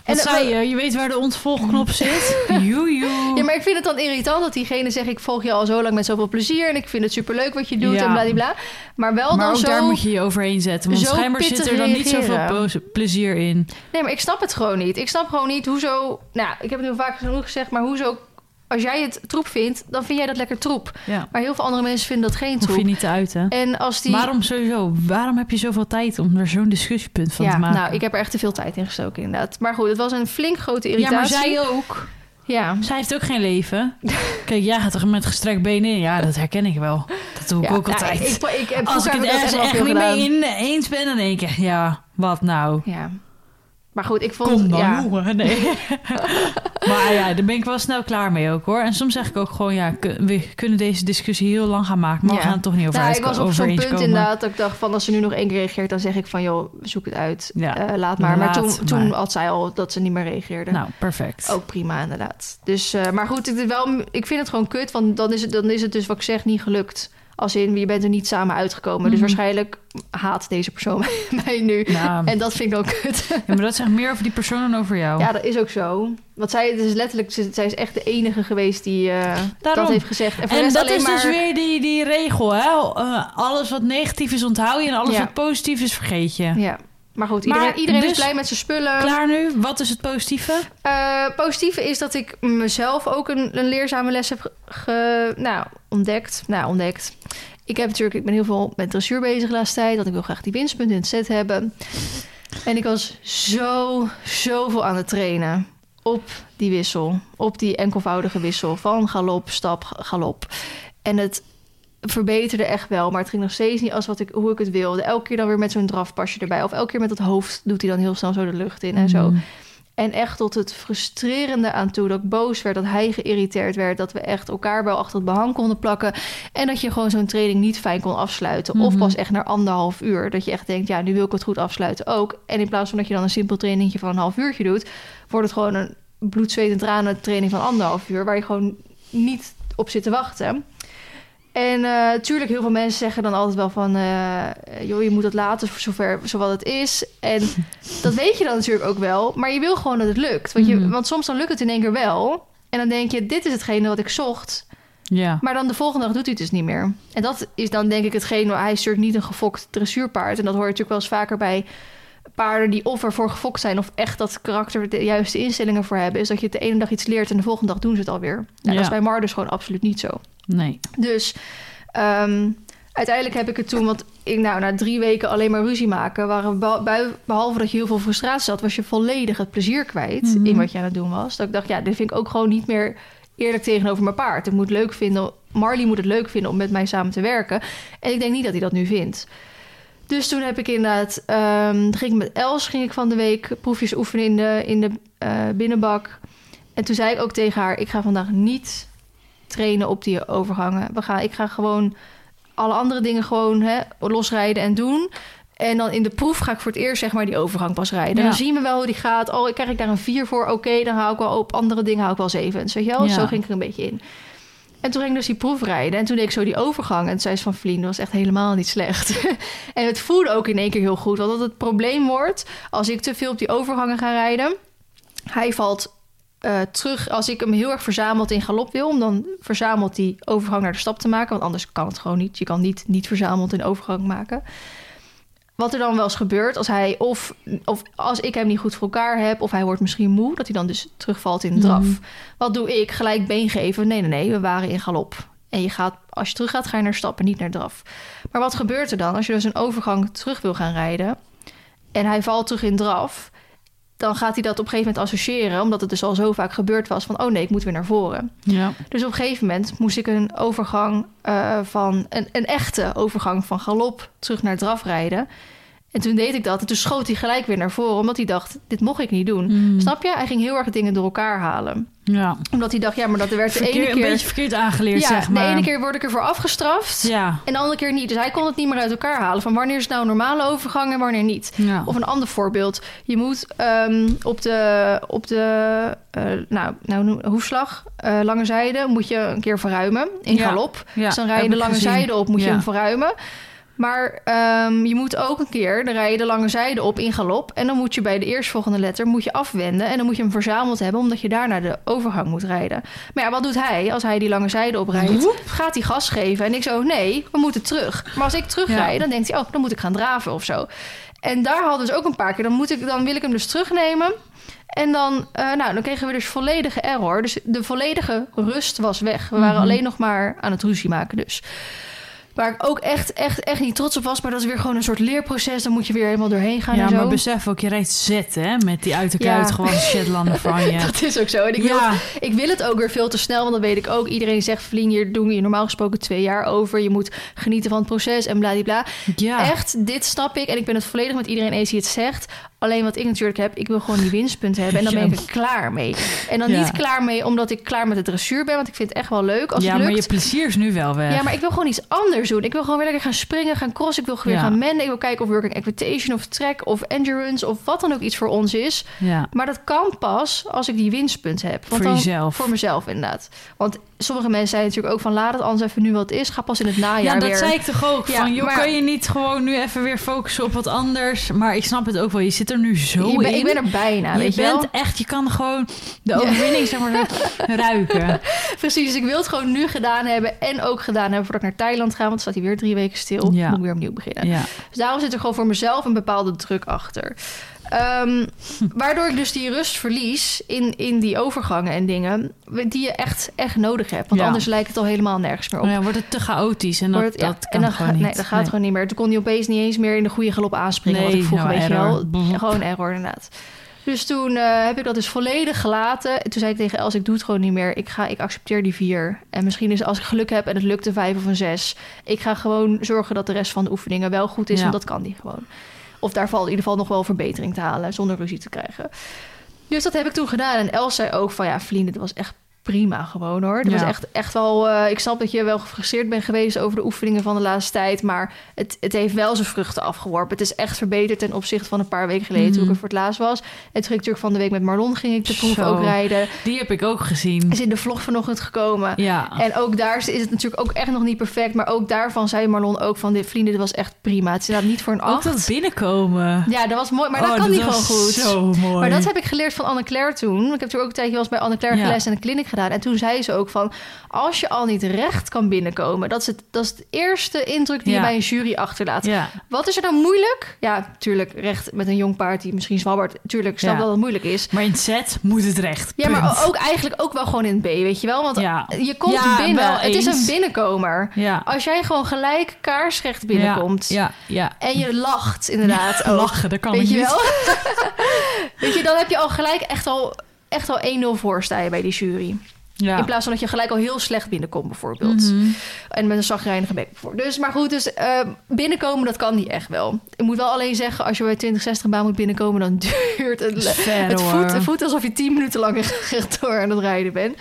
[0.06, 0.68] En, zei je?
[0.68, 2.36] Je weet waar de ontvolgknop zit?
[2.48, 3.32] Joejoe.
[3.34, 5.08] Ja, maar ik vind het dan irritant dat diegene zegt...
[5.08, 6.68] ik volg je al zo lang met zoveel plezier...
[6.68, 8.04] en ik vind het superleuk wat je doet Ja.
[8.04, 8.54] en bladibla.
[8.96, 9.66] Maar wel maar dan ook zo...
[9.66, 10.90] daar moet je je overheen zetten.
[10.90, 12.90] Want schijnbaar zit er dan niet zoveel reageren.
[12.92, 13.68] plezier in.
[13.92, 14.96] Nee, maar ik snap het gewoon niet.
[14.96, 16.20] Ik snap gewoon niet hoezo...
[16.32, 17.70] Nou, ik heb het nu vaak genoeg gezegd...
[17.70, 18.18] maar hoezo...
[18.68, 20.99] Als jij het troep vindt, dan vind jij dat lekker troep.
[21.04, 21.28] Ja.
[21.32, 22.85] Maar heel veel andere mensen vinden dat geen Hoef je troep.
[22.85, 23.49] niet te uiten.
[23.49, 24.12] En als die...
[24.12, 24.92] Waarom sowieso?
[25.06, 27.80] Waarom heb je zoveel tijd om er zo'n discussiepunt van ja, te maken?
[27.80, 29.61] nou, ik heb er echt te veel tijd in gestoken, inderdaad.
[29.61, 31.37] Maar goed, het was een flink grote ja, irritatie.
[31.37, 32.08] maar zij ook.
[32.44, 33.94] Ja, Zij heeft ook geen leven.
[34.46, 35.99] Kijk, jij gaat er met gestrekt benen in.
[35.99, 37.06] Ja, dat herken ik wel.
[37.38, 38.20] Dat doe ik ja, ook nou, altijd.
[38.20, 41.40] ik, ik, ik, Als ik het ergens echt niet mee in eens ben, dan denk
[41.40, 42.80] ik, ja, wat nou?
[42.85, 43.11] Ja.
[43.97, 44.50] Maar goed, ik vond...
[44.50, 45.37] Kom dan, ja, jongen.
[45.37, 45.61] Nee.
[46.88, 48.81] maar ja, daar ben ik wel snel klaar mee ook hoor.
[48.81, 52.26] En soms zeg ik ook gewoon, ja, we kunnen deze discussie heel lang gaan maken.
[52.26, 52.41] Maar Ja.
[52.41, 54.05] we gaan het toch niet over Nou, ik was op zo'n punt komen.
[54.05, 54.93] inderdaad dat ik dacht van...
[54.93, 56.43] als ze nu nog één keer reageert, dan zeg ik van...
[56.43, 57.50] joh, zoek het uit.
[57.55, 58.38] Ja, Eh, laat maar.
[58.38, 59.19] maar laat toen, toen maar.
[59.19, 60.71] had zij al dat ze niet meer reageerde.
[60.71, 61.50] Nou, perfect.
[61.53, 62.59] Ook prima, inderdaad.
[62.65, 64.91] Dus, eh, maar goed, is wel, ik vind het gewoon kut.
[64.91, 67.11] Want dan is, het, dan is het dus wat ik zeg niet gelukt.
[67.38, 69.02] Als in, je bent er niet samen uitgekomen.
[69.11, 69.21] Dus Mhm.
[69.21, 69.78] waarschijnlijk
[70.11, 71.05] haat deze persoon
[71.45, 71.83] mij nu.
[71.83, 73.26] Nou, En dat vind ik ook kut.
[73.28, 75.21] ja, maar dat zegt meer over die persoon dan over jou.
[75.21, 76.09] Ja, dat is ook zo.
[76.35, 80.38] Want zij, is letterlijk, zij is echt de enige geweest die eh, dat heeft gezegd.
[80.40, 81.12] En, En dat is maar...
[81.14, 82.69] dus weer die, die regel, hè?
[82.95, 85.21] Eh, alles wat negatief is onthoud je en alles Ja.
[85.21, 86.52] wat positief is vergeet je.
[86.57, 86.78] Ja,
[87.16, 88.99] maar goed, Maar iedereen, is dus- blij met zijn spullen.
[89.00, 89.50] Klaar nu?
[89.56, 90.61] Wat is het positieve?
[90.82, 95.66] Eh, positieve is dat ik mezelf ook een, een leerzame les heb ge, ge- nou,
[95.88, 96.42] ontdekt.
[96.46, 97.16] Nou, ontdekt.
[97.64, 99.94] Ik heb natuurlijk, ik ben heel veel met dressuur bezig de laatste tijd.
[99.94, 101.75] Want ik wil graag die winstpunten in het set hebben.
[102.64, 105.66] En ik was zo, zoveel aan het trainen
[106.02, 106.23] op
[106.56, 107.18] die wissel.
[107.37, 110.46] Op die enkelvoudige wissel van galop, stap, galop.
[111.02, 111.42] En het
[112.06, 113.10] verbeterde echt wel.
[113.10, 115.02] Maar het ging nog steeds niet als wat ik, hoe ik het wilde.
[115.02, 116.62] Elke keer dan weer met zo'n drafpasje erbij.
[116.62, 118.96] Of elke keer met dat hoofd doet hij dan heel snel zo de lucht in
[118.96, 119.30] en zo.
[119.30, 119.42] Mm.
[119.94, 122.08] En echt tot het frustrerende aan toe.
[122.08, 123.97] Dat ik boos werd, dat hij geïrriteerd werd.
[123.97, 126.12] Dat we echt elkaar wel achter het behang konden plakken.
[126.52, 128.80] En dat je gewoon zo'n training niet fijn kon afsluiten.
[128.80, 128.99] Of Mhm.
[128.99, 130.30] pas echt na anderhalf uur.
[130.30, 132.38] Dat je echt denkt, ja, nu wil ik het goed afsluiten ook.
[132.47, 134.86] En in plaats van dat je dan een simpel trainingje van een half uurtje doet...
[135.28, 138.25] wordt het gewoon een bloed, zweet en tranen training van anderhalf uur...
[138.25, 138.75] waar je gewoon
[139.10, 140.64] niet op zit te wachten.
[141.56, 143.97] En eh tuurlijk, heel veel mensen zeggen dan altijd wel van...
[143.97, 144.47] eh,
[144.82, 147.04] joh, je moet het laten voor zover zowat het is.
[147.21, 147.40] En
[148.02, 149.32] dat weet je dan natuurlijk ook wel.
[149.36, 150.52] Maar je wil gewoon dat het lukt.
[150.52, 150.90] Want, je, Mhm.
[150.90, 152.47] want soms dan lukt het in één keer wel.
[152.71, 154.66] En dan denk je, dit is hetgene wat ik zocht.
[155.02, 155.38] Ja.
[155.40, 156.92] Maar dan de volgende dag doet hij het dus niet meer.
[157.12, 158.49] En dat is dan denk ik hetgeen...
[158.50, 160.38] Hij is natuurlijk niet een gefokt dressuurpaard.
[160.38, 161.64] En dat hoor je natuurlijk wel eens vaker bij
[162.34, 162.71] paarden...
[162.71, 163.78] die of ervoor gefokt zijn...
[163.78, 166.21] of echt dat karakter de juiste instellingen voor hebben...
[166.21, 167.30] is dat je het de ene dag iets leert...
[167.30, 168.34] en de volgende dag doen ze het alweer.
[168.34, 168.73] Nou, Ja.
[168.73, 170.08] Dat is bij Mar dus gewoon absoluut niet zo.
[170.47, 170.80] Nee.
[170.99, 171.35] Dus
[171.93, 172.50] ehm,
[172.93, 176.28] uiteindelijk heb ik het toen, want ik, nou, na drie weken alleen maar ruzie maken,
[176.28, 176.59] waren
[177.25, 180.47] behalve dat je heel veel frustratie had, was je volledig het plezier kwijt Mhm.
[180.47, 181.37] in wat je aan het doen was.
[181.37, 182.97] Dat ik dacht, ja, dit vind ik ook gewoon niet meer
[183.37, 184.47] eerlijk tegenover mijn paard.
[184.47, 187.61] Ik moet leuk vinden, Marley moet het leuk vinden om met mij samen te werken.
[188.00, 189.26] En ik denk niet dat hij dat nu vindt.
[190.06, 193.49] Dus toen heb ik inderdaad, ehm, ging ik met Els ging ik van de week
[193.61, 196.19] proefjes oefenen in de, in de eh, binnenbak.
[196.75, 198.89] En toen zei ik ook tegen haar, ik ga vandaag niet
[199.47, 200.89] trainen op die overgangen.
[200.95, 201.95] We gaan, ik ga gewoon
[202.54, 205.11] alle andere dingen gewoon hè, losrijden en doen.
[205.56, 207.91] En dan in de proef ga ik voor het eerst zeg maar die overgang pas
[207.91, 208.17] rijden.
[208.17, 208.23] Ja.
[208.23, 209.32] Dan zien we wel hoe die gaat.
[209.32, 210.47] Oh, krijg ik daar een 4 voor?
[210.47, 212.61] Oké, dan hou ik wel op andere dingen hou ik wel 7.
[212.61, 213.04] Weet je wel?
[213.04, 213.13] Ja.
[213.13, 214.00] Zo ging ik er een beetje in.
[214.80, 215.99] En toen ging ik dus die proef rijden.
[215.99, 217.04] En toen deed ik zo die overgang.
[217.04, 219.26] En toen zei ze van Vlien, dat was echt helemaal niet slecht.
[219.75, 221.19] en het voelde ook in één keer heel goed.
[221.19, 224.54] Want dat het probleem wordt als ik te veel op die overgangen ga rijden.
[225.25, 225.96] Hij valt
[226.47, 228.99] eh, terug als ik hem heel erg verzameld in galop wil.
[228.99, 231.30] Dan verzamelt die overgang naar de stap te maken.
[231.30, 232.39] Want anders kan het gewoon niet.
[232.39, 234.43] Je kan niet, niet verzameld een overgang maken.
[235.54, 238.75] Wat er dan wel eens gebeurt als hij of, of als ik hem niet goed
[238.75, 241.61] voor elkaar heb, of hij wordt misschien moe, dat hij dan dus terugvalt in de
[241.61, 241.85] draf.
[241.85, 241.95] Mhm.
[242.39, 242.91] Wat doe ik?
[242.91, 243.87] Gelijk been geven?
[243.87, 245.28] Nee, nee, nee, we waren in galop.
[245.49, 247.82] En je gaat, als je terug gaat, ga je naar stappen, niet naar draf.
[248.32, 251.17] Maar wat gebeurt er dan als je dus een overgang terug wil gaan rijden
[251.93, 253.30] en hij valt terug in draf?
[253.97, 256.52] Dan gaat hij dat op een gegeven moment associëren, omdat het dus al zo vaak
[256.52, 258.30] gebeurd was van, oh nee, ik moet weer naar voren.
[258.41, 258.73] Ja.
[258.89, 263.45] Dus op een gegeven moment moest ik een overgang eh, van een, een echte overgang
[263.45, 265.28] van galop terug naar draf rijden.
[265.92, 266.60] En toen deed ik dat.
[266.60, 267.96] En toen schoot hij gelijk weer naar voren.
[267.96, 269.46] Omdat hij dacht, dit mocht ik niet doen.
[269.46, 269.80] Mm.
[269.80, 270.12] Snap je?
[270.16, 271.88] Hij ging heel erg dingen door elkaar halen.
[272.04, 272.36] Ja.
[272.52, 274.08] Omdat hij dacht, ja, maar dat werd de Verkeer- ene Een keer...
[274.10, 275.44] beetje verkeerd aangeleerd, ja, zeg maar.
[275.44, 277.02] de ene keer word ik ervoor afgestraft.
[277.08, 277.38] Ja.
[277.44, 278.08] En de andere keer niet.
[278.08, 279.42] Dus hij kon het niet meer uit elkaar halen.
[279.42, 281.52] Van wanneer is het nou een normale overgang en wanneer niet.
[281.56, 281.82] ja.
[281.86, 282.82] Of een ander voorbeeld.
[283.04, 289.08] Je moet ehm, op de, op de eh, nou, nou, hoefslag, eh, lange zijde, moet
[289.08, 290.84] je een keer verruimen in galop.
[290.94, 291.90] Dus dan rij je de lange gezien.
[291.90, 293.14] zijde op, moet je hem verruimen.
[293.76, 297.12] Maar ehm, je moet ook een keer, dan rij je de lange zijde op in
[297.12, 297.50] galop.
[297.54, 299.86] En dan moet je bij de eerstvolgende letter moet je afwenden.
[299.86, 302.82] En dan moet je hem verzameld hebben, omdat je daarna de overgang moet rijden.
[303.15, 305.23] Maar ja, wat doet hij als hij die lange zijde oprijdt?
[305.23, 305.43] Woep.
[305.47, 306.45] Gaat hij gas geven?
[306.45, 308.06] En ik zo, nee, we moeten terug.
[308.15, 308.99] Maar als ik terugrij, Ja.
[308.99, 310.67] dan denkt hij, oh, dan moet ik gaan draven of zo.
[311.21, 312.45] En daar hadden ze ook een paar keer.
[312.45, 314.12] Dan, moet ik, dan wil ik hem dus terugnemen.
[314.67, 317.23] En dan, eh, nou, dan kregen we dus volledige error.
[317.23, 319.28] Dus de volledige rust was weg.
[319.28, 319.62] We waren Mhm.
[319.62, 321.43] alleen nog maar aan het ruzie maken dus.
[322.36, 324.20] Waar ik ook echt, echt, echt niet trots op was.
[324.20, 325.62] Maar dat is weer gewoon een soort leerproces.
[325.62, 326.94] Dan moet je weer helemaal doorheen gaan Ja, en zo.
[326.96, 328.56] maar besef ook, je rijdt zet, hè?
[328.64, 329.34] Met die uit de Ja.
[329.34, 330.78] kluit gewoon Shetlander van je.
[330.78, 331.44] Dat is ook zo.
[331.44, 333.76] En ik wil, ja, ik wil het ook weer veel te snel, want dan weet
[333.76, 334.08] ik ook.
[334.08, 336.80] Iedereen zegt, Vlien, hier doen we je normaal gesproken twee jaar over.
[336.80, 338.86] Je moet genieten van het proces en bladibla.
[339.16, 339.50] ja.
[339.50, 340.49] Echt, dit snap ik.
[340.49, 342.32] En ik ben het volledig met iedereen eens die het zegt.
[342.58, 344.78] Alleen wat ik natuurlijk heb, ik wil gewoon die winstpunt hebben.
[344.78, 345.95] En dan ben ik er klaar mee.
[346.30, 346.58] En dan Ja.
[346.58, 348.54] niet klaar mee omdat ik klaar met de dressuur ben.
[348.54, 350.02] Want ik vind het echt wel leuk als ja, het maar lukt.
[350.02, 351.14] je plezier is nu wel weg.
[351.14, 352.42] Ja, maar ik wil gewoon iets anders doen.
[352.42, 354.02] Ik wil gewoon weer lekker gaan springen, gaan crossen.
[354.02, 354.40] Ik wil weer Ja.
[354.40, 354.80] gaan menden.
[354.80, 357.47] Ik wil kijken of working equitation of track of endurance...
[357.47, 358.84] of wat dan ook iets voor ons is.
[358.99, 359.26] Ja.
[359.32, 361.69] Maar dat kan pas als ik die winstpunt heb.
[361.69, 362.36] Want Voor dan, jezelf.
[362.36, 363.28] Voor mezelf, inderdaad.
[363.56, 365.12] Want sommige mensen zeiden natuurlijk ook van...
[365.12, 366.28] laat het anders even nu wat is.
[366.28, 367.36] Ga pas in het najaar Ja, dat weer.
[367.36, 368.06] zei ik toch ook.
[368.08, 371.32] Ja, van, joh, maar- kan je niet gewoon nu even weer focussen op wat anders?
[371.32, 372.21] Maar ik snap het ook wel.
[372.21, 373.37] Je zit er nu zo ik, ben, in.
[373.37, 374.71] ik ben er bijna, je weet je bent wel.
[374.71, 375.69] echt, je kan gewoon
[376.02, 377.06] de overwinning zeg maar
[377.67, 378.21] ruiken.
[378.59, 380.41] Precies, dus ik wil het gewoon nu gedaan hebben.
[380.41, 382.09] En ook gedaan hebben voordat ik naar Thailand ga.
[382.09, 383.32] Want staat hij weer drie weken stil.
[383.32, 383.49] Ja.
[383.49, 384.26] Moet ik weer opnieuw beginnen.
[384.26, 384.41] Ja.
[384.69, 387.17] Dus daarom zit er gewoon voor mezelf een bepaalde druk achter.
[387.69, 388.26] Ehm,
[388.75, 392.33] waardoor ik dus die rust verlies in, in die overgangen en dingen...
[392.69, 394.09] die je echt, echt nodig hebt.
[394.09, 394.26] Want Ja.
[394.26, 395.67] anders lijkt het al helemaal nergens meer op.
[395.67, 397.87] Ja, wordt het te chaotisch en dat, Wordt het- ja, dat kan en dan, gewoon
[397.91, 398.02] ga- niet.
[398.07, 398.87] Nee, dat gaat gewoon niet meer.
[398.87, 401.00] Toen kon hij opeens niet eens meer in de goede galop aanspringen.
[401.00, 402.05] Nee, wat ik vroeger, nou, weet je error.
[402.11, 402.39] wel.
[402.39, 403.29] Gewoon error, inderdaad.
[403.85, 406.23] Dus toen eh, heb ik dat dus volledig gelaten.
[406.23, 407.76] En toen zei ik tegen Els, ik doe het gewoon niet meer.
[407.76, 409.21] Ik, ga, ik accepteer die vier.
[409.31, 411.76] En misschien is als ik geluk heb en het lukt een vijf of een zes...
[412.05, 414.57] ik ga gewoon zorgen dat de rest van de oefeningen wel goed is.
[414.57, 414.61] Ja.
[414.63, 415.47] Want dat kan die gewoon.
[416.06, 417.92] Of daar valt in ieder geval nog wel verbetering te halen...
[417.92, 418.90] zonder ruzie te krijgen.
[419.69, 420.56] Dus dat heb ik toen gedaan.
[420.56, 422.34] En Els zei ook van ja, vrienden, dit was echt
[422.67, 423.63] prima gewoon hoor.
[423.63, 423.79] Dat Ja.
[423.79, 424.69] was echt, echt wel...
[424.69, 427.73] eh, ik snap dat je wel gefrustreerd bent geweest over de oefeningen van de laatste
[427.73, 428.02] tijd.
[428.02, 430.31] Maar het, het heeft wel zijn vruchten afgeworpen.
[430.39, 432.71] Het is echt verbeterd ten opzichte van een paar weken geleden toen ik Mhm.
[432.71, 433.41] er voor het laatst was.
[433.41, 435.63] En toen ging ik natuurlijk van de week met Marlon ging ik de proef Zo.
[435.65, 436.29] ook rijden.
[436.45, 437.50] Die heb ik ook gezien.
[437.50, 438.93] Is in de vlog vanochtend gekomen.
[438.97, 439.39] Ja.
[439.39, 441.55] En ook daar is het natuurlijk ook echt nog niet perfect.
[441.55, 443.13] Maar ook daarvan zei Marlon ook van...
[443.13, 444.33] dit vrienden, dit was echt prima.
[444.33, 445.25] Het is inderdaad niet voor een ook acht.
[445.25, 446.45] dat binnenkomen.
[446.49, 447.11] Ja, dat was mooi.
[447.11, 448.13] Maar Oh, dat kan niet was gewoon goed.
[448.13, 448.79] Zo mooi.
[448.81, 450.37] Maar dat heb ik geleerd van Anne-Claire toen.
[450.45, 451.87] Ik heb natuurlijk ook een tijdje eens bij Anne-Claire Ja.
[451.87, 452.71] geles en een clinic gedaan.
[452.71, 453.73] En toen zei ze ook van...
[454.08, 456.08] als je al niet recht kan binnenkomen...
[456.08, 457.99] dat is het, dat is het eerste indruk die Ja.
[457.99, 459.04] je bij een jury achterlaat.
[459.06, 459.28] Ja.
[459.49, 460.56] Wat is er dan moeilijk?
[460.60, 463.14] Ja, tuurlijk, recht met een jong paard die misschien zwabbert.
[463.26, 463.80] Tuurlijk, snap Ja.
[463.80, 464.49] dat het moeilijk is.
[464.50, 465.92] Maar in het set moet het recht.
[465.97, 468.23] Ja, maar ook eigenlijk ook wel gewoon in het B, weet je wel?
[468.23, 468.69] Want Ja.
[468.78, 469.54] je komt binnen.
[469.56, 471.10] wel Het is een binnenkomer.
[471.14, 471.42] Ja.
[471.45, 473.88] Als jij gewoon gelijk kaarsrecht binnenkomt...
[473.88, 474.52] Ja, ja.
[474.58, 476.06] en je lacht inderdaad.
[476.16, 477.06] Lachen, dat kan Weet ik je niet.
[477.06, 477.21] wel?
[478.60, 480.14] Weet je, dan heb je al gelijk echt al,
[480.49, 480.80] echt al
[481.17, 482.37] 1-0 voor sta je bij die jury.
[482.76, 482.99] Ja.
[482.99, 485.23] In plaats van dat je gelijk al heel slecht binnenkomt, bijvoorbeeld.
[485.23, 485.47] Mhm.
[485.89, 487.25] En met een zagrijnige bek bijvoorbeeld.
[487.25, 490.00] Dus, maar goed, dus eh, binnenkomen, dat kan niet echt wel.
[490.17, 492.61] Ik moet wel alleen zeggen, als je bij 2060 baan moet binnenkomen...
[492.61, 492.76] dan
[493.17, 495.87] duurt het, ver, het, voet alsof je 10 minuten lang
[496.41, 497.37] door aan het rijden bent.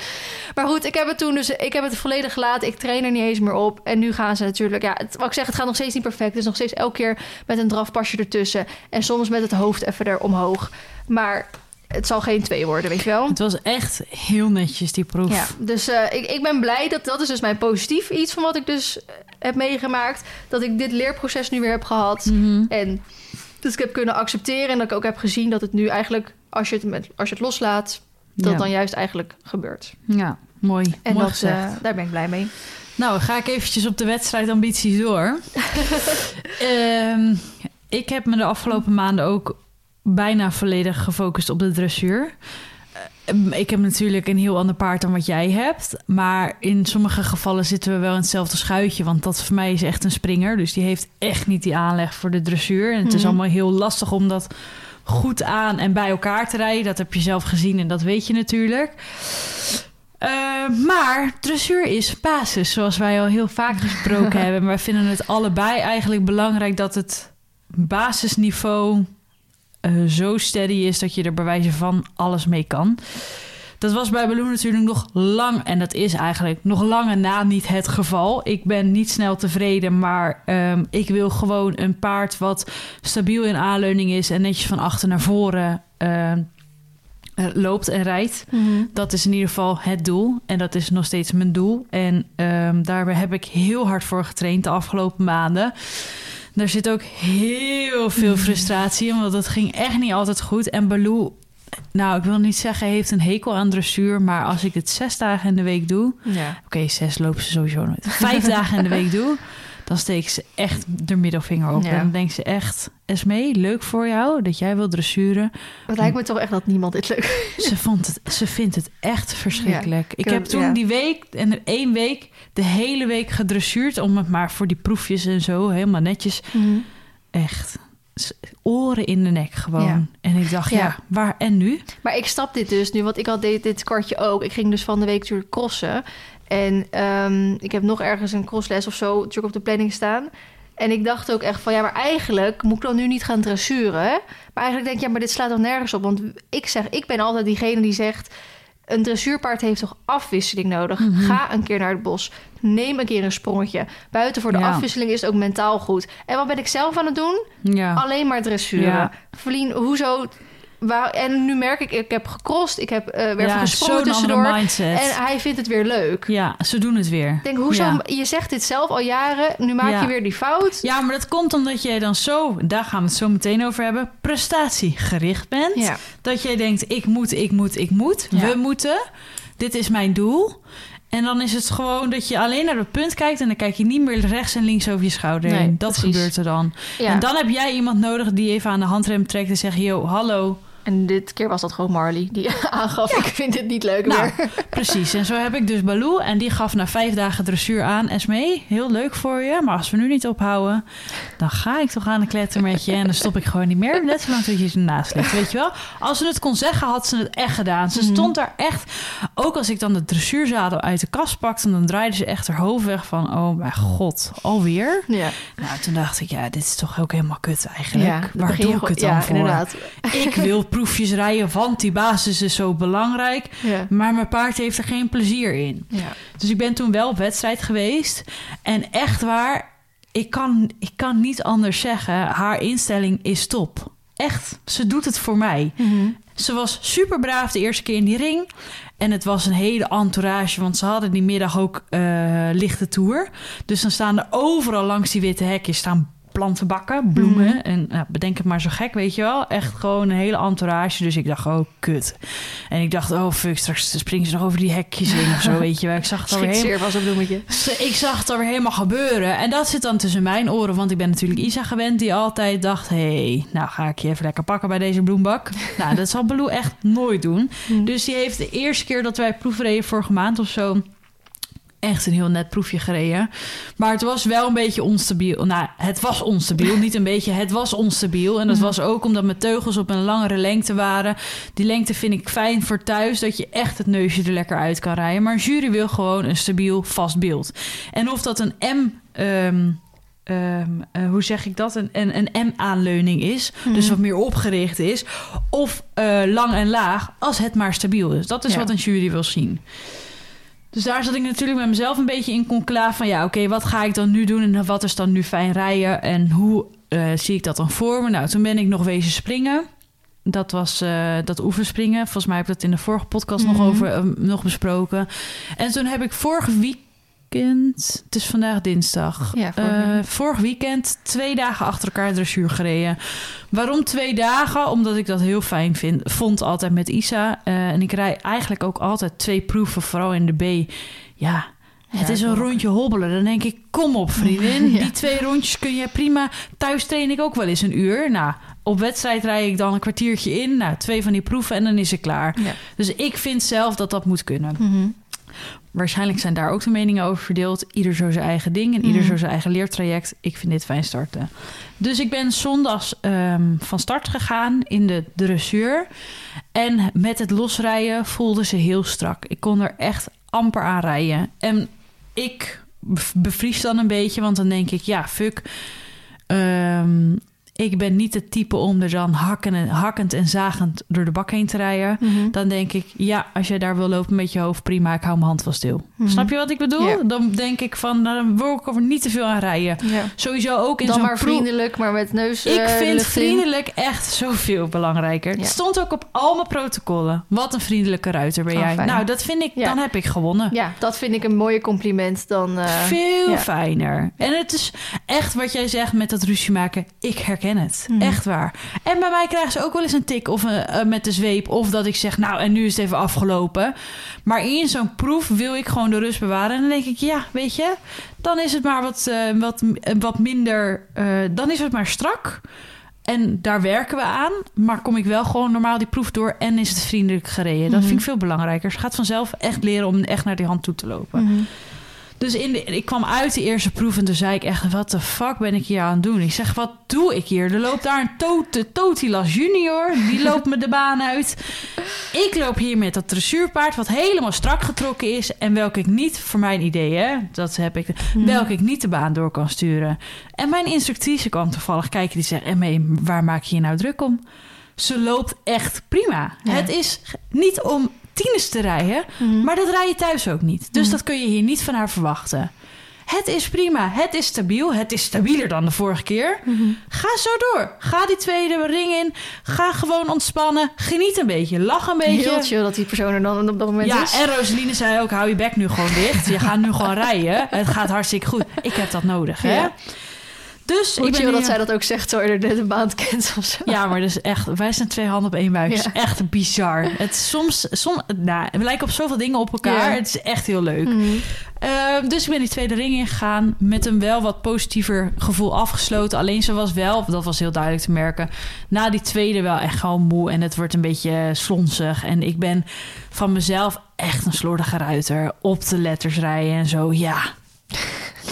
[0.56, 1.50] Maar goed, ik heb het toen dus...
[1.50, 2.68] Ik heb het volledig gelaten.
[2.68, 3.80] Ik train er niet eens meer op.
[3.84, 4.84] En nu gaan ze natuurlijk...
[4.84, 6.30] Ja, het, wat ik zeg, het gaat nog steeds niet perfect.
[6.30, 8.68] Het is nog steeds elke keer met een drafpasje ertussen.
[8.89, 10.72] En soms met het hoofd even er omhoog.
[11.08, 11.50] Maar
[11.95, 13.27] het zal geen twee worden, weet je wel?
[13.27, 15.31] Het was echt heel netjes, die proef.
[15.31, 18.43] Ja, dus eh, ik, ik ben blij dat dat is dus mijn positief iets van
[18.43, 20.21] wat ik dus eh, heb meegemaakt.
[20.47, 22.25] Dat ik dit leerproces nu weer heb gehad.
[22.25, 22.63] Mhm.
[22.69, 23.03] En
[23.60, 26.34] dus ik heb kunnen accepteren en dat ik ook heb gezien dat het nu eigenlijk,
[26.49, 28.01] als je het, met, als je het loslaat,
[28.34, 28.58] dat Ja.
[28.58, 29.93] dan juist eigenlijk gebeurt.
[30.05, 30.93] Ja, mooi.
[31.01, 31.84] En mooi dat, eh, gezegd.
[31.84, 32.47] daar ben ik blij mee.
[32.95, 35.39] Nou, ga ik eventjes op de wedstrijdambities door.
[36.60, 37.34] Ehm,
[37.89, 39.58] ik heb me de afgelopen maanden ook
[40.08, 42.34] bijna volledig gefocust op de dressuur.
[43.26, 45.96] Eh, Ik heb natuurlijk een heel ander paard dan wat jij hebt.
[46.06, 49.04] Maar in sommige gevallen zitten we wel in hetzelfde schuitje.
[49.04, 50.58] Want dat voor mij is echt een springer.
[50.58, 52.94] Dus die heeft echt niet die aanleg voor de dressuur.
[52.94, 53.28] En het is Mhm.
[53.28, 54.48] allemaal heel lastig om dat
[55.04, 56.84] goed aan en bij elkaar te rijden.
[56.84, 58.94] Dat heb je zelf gezien en dat weet je natuurlijk.
[60.18, 60.30] Eh,
[60.86, 64.60] maar dressuur is basis, zoals wij al heel vaak gesproken hebben.
[64.60, 67.32] Maar wij vinden het allebei eigenlijk belangrijk dat het
[67.68, 69.04] basisniveau
[69.86, 72.98] eh, zo steady is dat je er bij wijze van alles mee kan.
[73.78, 77.67] Dat was bij Balloon natuurlijk nog lang, en dat is eigenlijk nog lang na niet
[77.67, 78.48] het geval.
[78.48, 82.71] Ik ben niet snel tevreden, maar ehm, ik wil gewoon een paard wat
[83.02, 86.41] stabiel in aanleuning is en netjes van achter naar voren ehm,
[87.36, 88.45] eh, loopt en rijdt.
[88.93, 90.39] Dat is in ieder geval het doel.
[90.45, 91.86] En dat is nog steeds mijn doel.
[91.89, 95.74] En um, daar heb ik heel hard voor getraind de afgelopen maanden.
[96.56, 100.70] Daar zit ook heel veel frustratie in, want dat ging echt niet altijd goed.
[100.70, 101.38] En Baloo,
[101.91, 105.18] nou, ik wil niet zeggen heeft een hekel aan dressuur, maar als ik het zes
[105.18, 106.62] dagen in de week doe, Ja.
[106.65, 108.06] oké, zes lopen ze sowieso nooit.
[108.10, 109.38] Vijf dagen in de week doe,
[109.86, 111.84] dan steek ze echt de middelvinger op.
[111.84, 111.89] Ja.
[111.89, 115.52] En dan denkt ze echt, Esmee, leuk voor jou dat jij wil dressuren.
[115.88, 118.89] Het lijkt me toch echt dat niemand dit leuk Ze, vond het, ze vindt het
[119.00, 120.13] echt verschrikkelijk.
[120.13, 120.74] ik ik heb toen ja.
[120.74, 124.78] die week en er één week de hele week gedressuurd om het maar voor die
[124.78, 126.41] proefjes en zo helemaal netjes.
[127.32, 127.78] Echt
[128.15, 129.86] s- oren in de nek gewoon.
[129.86, 130.04] Ja.
[130.21, 130.78] En ik dacht, ja.
[130.78, 130.95] Ja.
[131.08, 131.82] waar en nu?
[132.02, 134.43] Maar ik snap dit dus nu, want ik had dit, dit kwartje ook.
[134.43, 136.04] Ik ging dus van de week natuurlijk crossen.
[136.47, 140.29] En ehm, ik heb nog ergens een crossles of zo natuurlijk op de planning staan.
[140.75, 143.41] En ik dacht ook echt van, ja, maar eigenlijk moet ik dan nu niet gaan
[143.41, 144.01] dressuren.
[144.01, 144.17] hè?
[144.53, 146.03] Maar eigenlijk denk ik, ja, maar dit slaat toch nergens op?
[146.03, 148.36] Want ik zeg, ik ben altijd diegene die zegt...
[148.86, 150.99] een dressuurpaard heeft toch afwisseling nodig?
[150.99, 151.19] Mhm.
[151.19, 152.31] Ga een keer naar het bos.
[152.60, 153.86] Neem een keer een sprongetje.
[154.12, 154.69] Buiten voor de Ja.
[154.69, 156.08] afwisseling is het ook mentaal goed.
[156.25, 157.43] En wat ben ik zelf aan het doen?
[157.62, 158.88] Ja, Alleen maar dressuren.
[158.88, 159.12] Ja.
[159.31, 160.25] Verlien, hoezo...
[160.88, 164.41] Waar, en nu merk ik, ik heb gecrossed, ik heb eh weer ja gesprongen tussendoor.
[164.54, 165.00] mindset.
[165.00, 166.26] En hij vindt het weer leuk.
[166.28, 167.30] Ja, ze doen het weer.
[167.30, 167.84] Ik denk, hoezo?
[167.84, 168.00] Ja.
[168.06, 170.02] Je zegt dit zelf al jaren, nu maak Ja.
[170.02, 170.80] je weer die fout.
[170.82, 173.84] Ja, maar dat komt omdat jij dan zo, daar gaan we het zo meteen over
[173.84, 175.91] hebben, prestatiegericht bent.
[176.21, 178.28] Dat jij denkt, ik moet, ik moet, ik moet.
[178.32, 178.98] We moeten.
[179.58, 180.62] Dit is mijn doel.
[181.10, 183.41] En dan is het gewoon dat je alleen naar het punt kijkt...
[183.41, 185.76] en dan kijk je niet meer rechts en links over je schouder Nee, heen.
[185.78, 186.15] Dat precies.
[186.15, 186.74] gebeurt er dan.
[186.98, 187.12] Ja.
[187.12, 189.50] En dan heb jij iemand nodig die even aan de handrem trekt...
[189.50, 190.60] en zegt, yo, hallo.
[190.86, 194.32] En dit keer was dat gewoon Marley die aangaf, ik vind dit niet leuk Nou,
[194.38, 194.50] meer.
[194.69, 195.13] precies.
[195.13, 196.17] En zo heb ik dus Baloo.
[196.17, 198.08] En die gaf na vijf dagen dressuur aan...
[198.10, 200.86] Esmee, heel leuk voor je, maar als we nu niet ophouden...
[201.38, 202.91] dan ga ik toch aan de kletter met je...
[202.91, 204.06] en dan stop ik gewoon niet meer.
[204.06, 205.71] Net zolang dat je ze naast ligt, weet je wel?
[206.00, 207.91] Als ze het kon zeggen, had ze het echt gedaan.
[207.91, 208.13] Ze Mhm.
[208.13, 208.91] stond daar echt...
[209.34, 211.71] Ook als ik dan de dressuurzadel uit de kast pakte...
[211.71, 213.38] dan draaide ze echt haar hoofd weg van...
[213.38, 215.04] oh mijn god, alweer?
[215.08, 218.10] Ja, Nou, toen dacht ik, ja, dit is toch ook helemaal kut eigenlijk.
[218.10, 219.36] ja Waar doe ik het dan ja, voor?
[219.36, 219.76] inderdaad.
[220.12, 223.50] Ik wil proefjes rijden, want die basis is zo belangrijk.
[223.62, 223.88] Ja.
[223.90, 225.86] Maar mijn paard heeft er geen plezier in.
[225.90, 226.14] Ja.
[226.38, 228.24] Dus ik ben toen wel op wedstrijd geweest.
[228.62, 229.72] En echt waar,
[230.12, 232.14] ik kan, ik kan niet anders zeggen.
[232.28, 233.92] Haar instelling is top.
[234.16, 235.72] Echt, ze doet het voor mij.
[235.78, 236.10] Mhm.
[236.34, 238.50] Ze was super braaf de eerste keer in die ring.
[238.98, 242.00] En het was een hele entourage, want ze hadden die middag ook eh,
[242.52, 243.30] lichte tour.
[243.66, 247.48] Dus dan staan er overal langs die witte hekjes staan plantenbakken, bloemen.
[247.48, 247.58] Mhm.
[247.58, 249.48] En nou, bedenk het maar zo gek, weet je wel.
[249.48, 251.04] Echt gewoon een hele entourage.
[251.04, 252.17] Dus ik dacht, oh, kut.
[252.69, 255.60] En ik dacht, oh, fuck, straks springen ze nog over die hekjes in of zo,
[255.60, 255.95] weet je wel.
[255.95, 256.80] Ik zag het alweer helemaal...
[256.80, 257.41] was een bloemetje.
[257.78, 259.38] Ik zag het alweer helemaal gebeuren.
[259.38, 260.76] En dat zit dan tussen mijn oren.
[260.76, 262.89] Want ik ben natuurlijk Isa gewend die altijd dacht...
[262.89, 265.50] hé, hey, nou ga ik je even lekker pakken bij deze bloembak.
[265.78, 267.50] nou, dat zal Baloo echt nooit doen.
[267.67, 267.86] Mhm.
[267.86, 270.82] Dus die heeft de eerste keer dat wij proefreden vorige maand of zo...
[271.86, 273.30] echt een heel net proefje gereden.
[273.78, 275.45] Maar het was wel een beetje onstabiel.
[275.45, 276.78] Nou, het was onstabiel.
[276.86, 278.39] Niet een beetje, het was onstabiel.
[278.41, 278.65] En dat Mhm.
[278.65, 281.15] was ook omdat mijn teugels op een langere lengte waren.
[281.54, 283.19] Die lengte vind ik fijn voor thuis.
[283.19, 285.24] Dat je echt het neusje er lekker uit kan rijden.
[285.24, 287.52] Maar een jury wil gewoon een stabiel, vast beeld.
[287.91, 288.88] En of dat een M...
[289.12, 289.69] ehm,
[290.24, 291.76] ehm, eh, hoe zeg ik dat?
[291.76, 293.52] Een, een, een M-aanleuning is.
[293.65, 293.89] Dus Mhm.
[293.89, 295.06] wat meer opgericht is.
[295.50, 298.28] Of eh, lang en laag, als het maar stabiel is.
[298.28, 298.60] Dat is Ja.
[298.60, 299.60] wat een jury wil zien.
[300.76, 303.08] Dus daar zat ik natuurlijk met mezelf een beetje in conclave van...
[303.08, 306.02] ja, oké, wat ga ik dan nu doen en wat is dan nu fijn rijden...
[306.02, 308.10] en hoe eh, zie ik dat dan voor me?
[308.10, 309.66] Nou, toen ben ik nog wezen springen.
[310.24, 312.04] Dat was eh, dat oefenspringen.
[312.04, 313.66] Volgens mij heb ik dat in de vorige podcast nog Mhm.
[313.68, 315.08] over eh, nog besproken.
[315.58, 316.48] En toen heb ik vorig
[317.41, 318.02] weekend...
[318.06, 319.32] Het is vandaag dinsdag.
[319.36, 320.08] Ja, vorig Eh, weekend.
[320.08, 322.98] vorig weekend twee dagen achter elkaar dressuur gereden.
[323.50, 324.69] Waarom twee dagen?
[324.69, 327.41] Omdat ik dat heel fijn vind, vond altijd met Isa.
[327.43, 330.34] Eh, en ik rij eigenlijk ook altijd twee proeven, vooral in de
[330.65, 330.71] B.
[331.15, 331.45] Ja,
[331.88, 333.12] het Ja, is een rondje hobbelen.
[333.12, 334.69] Dan denk ik, kom op vriendin.
[334.71, 334.80] Ja.
[334.80, 336.30] Die twee rondjes kun je prima.
[336.58, 338.12] Thuis train ik ook wel eens een uur.
[338.12, 340.58] Nou, op wedstrijd rij ik dan een kwartiertje in.
[340.58, 342.36] Nou, twee van die proeven en dan is het klaar.
[342.43, 342.54] Ja.
[342.76, 344.56] Dus ik vind zelf dat dat moet kunnen.
[344.60, 344.88] Mhm.
[345.76, 347.66] Waarschijnlijk zijn daar ook de meningen over verdeeld.
[347.72, 349.10] Ieder zo zijn eigen ding en ieder Mhm.
[349.10, 350.16] zo zijn eigen leertraject.
[350.22, 351.30] Ik vind dit fijn starten.
[351.78, 355.88] Dus ik ben zondags ehm, van start gegaan in de dressuur.
[356.52, 359.26] En met het losrijden voelde ze heel strak.
[359.26, 361.30] Ik kon er echt amper aan rijden.
[361.40, 361.68] En
[362.14, 365.42] ik bev- bevries dan een beetje, want dan denk ik, ja, fuck.
[366.28, 367.16] Ehm,
[367.56, 371.12] ik ben niet het type om er dan hakken en, hakkend en zagend door de
[371.12, 371.98] bak heen te rijden.
[372.00, 372.32] Mhm.
[372.32, 375.15] Dan denk ik, ja, als jij daar wil lopen met je hoofd, prima, ik hou
[375.15, 375.82] mijn hand wel stil.
[375.96, 376.10] Mhm.
[376.10, 376.88] Snap je wat ik bedoel?
[376.88, 376.98] Ja.
[377.04, 379.78] Dan denk ik van, nou, dan wil ik er niet te veel aan rijden.
[379.88, 380.04] Ja.
[380.15, 383.06] Sowieso ook in zo'n maar vriendelijk, maar met neus Ik eh, vind in.
[383.06, 385.32] vriendelijk echt zoveel belangrijker.
[385.34, 385.38] Ja.
[385.39, 387.24] Het stond ook op al mijn protocollen.
[387.28, 388.74] Wat een vriendelijke ruiter ben Oh, jij.
[388.76, 388.88] fijn.
[388.88, 390.50] Nou, dat vind ik, dan heb ik gewonnen.
[390.54, 392.60] Ja, dat vind ik een mooie compliment dan...
[392.60, 394.12] eh, Veel fijner.
[394.18, 394.74] En het is
[395.06, 396.86] echt wat jij zegt met dat ruzie maken.
[397.00, 397.88] Ik herken het.
[397.89, 398.01] Mhm.
[398.01, 398.53] Echt waar.
[398.84, 401.12] En bij mij krijgen ze ook wel eens een tik of een, eh, met de
[401.12, 401.49] zweep.
[401.49, 403.73] Of dat ik zeg, nou, en nu is het even afgelopen.
[404.23, 406.55] Maar in zo'n proef wil ik gewoon de rust bewaren.
[406.55, 407.73] En dan denk ik, ja, weet je,
[408.17, 410.86] dan is het maar wat, eh, wat, eh, wat minder.
[410.93, 412.41] eh, dan is het maar strak.
[413.03, 414.31] En daar werken we aan.
[414.53, 417.69] Maar kom ik wel gewoon normaal die proef door en is het vriendelijk gereden.
[417.71, 417.88] Dat Mhm.
[417.88, 418.71] vind ik veel belangrijker.
[418.71, 421.23] Ze gaat vanzelf echt leren om echt naar die hand toe te lopen.
[421.23, 421.34] mhm.
[422.17, 424.71] Dus in de, ik kwam uit de eerste proef en toen zei ik echt...
[424.71, 426.19] wat de fuck ben ik hier aan het doen?
[426.21, 427.54] Ik zeg, wat doe ik hier?
[427.54, 429.93] Er loopt daar een Tote, Totilas junior.
[430.10, 431.36] Die loopt me de baan uit.
[432.12, 433.75] Ik loop hier met dat dressuurpaard...
[433.75, 435.38] wat helemaal strak getrokken is...
[435.38, 437.88] en welke ik niet, voor mijn idee, hè, dat heb ik...
[437.88, 438.25] Mhm.
[438.25, 439.99] welke ik niet de baan door kan sturen.
[440.32, 442.15] En mijn instructrice kwam toevallig kijken...
[442.15, 444.19] die zegt, Emme, waar maak je je nou druk om?
[444.75, 446.36] Ze loopt echt prima.
[446.43, 446.51] Ja.
[446.51, 449.04] Het is niet om tieners te rijden...
[449.17, 449.43] Mhm.
[449.43, 450.67] Maar dat rij je thuis ook niet.
[450.73, 450.91] Dus Mhm.
[450.91, 452.51] dat kun je hier niet van haar verwachten.
[453.06, 453.89] Het is prima.
[453.93, 454.73] Het is stabiel.
[454.73, 456.39] Het is stabieler dan de vorige keer.
[456.43, 456.62] Mhm.
[456.89, 457.71] Ga zo door.
[457.80, 459.13] Ga die tweede ring in.
[459.43, 460.71] Ga gewoon ontspannen.
[460.75, 461.60] Geniet een beetje.
[461.60, 462.30] Lach een beetje.
[462.30, 464.13] Heel chill dat die persoon er dan op dat moment Ja, is.
[464.13, 466.28] en Rosaline zei ook, hou je bek nu gewoon dicht.
[466.28, 467.47] Je gaat nu gewoon rijden.
[467.49, 468.43] Het gaat hartstikke goed.
[468.62, 469.56] Ik heb dat nodig, hè?
[469.56, 469.71] Ja.
[470.65, 472.91] Dus Hoe ik ben nu- dat zij dat ook zegt, je er net een baan
[472.95, 473.58] kent of zo.
[473.65, 475.73] Ja, maar dus echt, wij zijn twee handen op één buik.
[475.73, 475.89] Het Ja.
[475.93, 476.88] is echt bizar.
[476.97, 479.89] Het is soms, soms, nou, we lijken op zoveel dingen op elkaar.
[479.89, 479.95] Ja.
[479.95, 480.88] Het is echt heel leuk.
[480.88, 481.01] Mhm.
[481.60, 486.19] Ehm, dus ik ben die tweede ring ingegaan met een wel wat positiever gevoel afgesloten.
[486.19, 488.30] Alleen ze was wel, dat was heel duidelijk te merken,
[488.67, 492.04] na die tweede wel echt gewoon moe en het wordt een beetje slonsig.
[492.06, 492.65] En ik ben
[493.10, 495.32] van mezelf echt een slordige ruiter.
[495.41, 497.21] Op de letters rijden en zo, ja.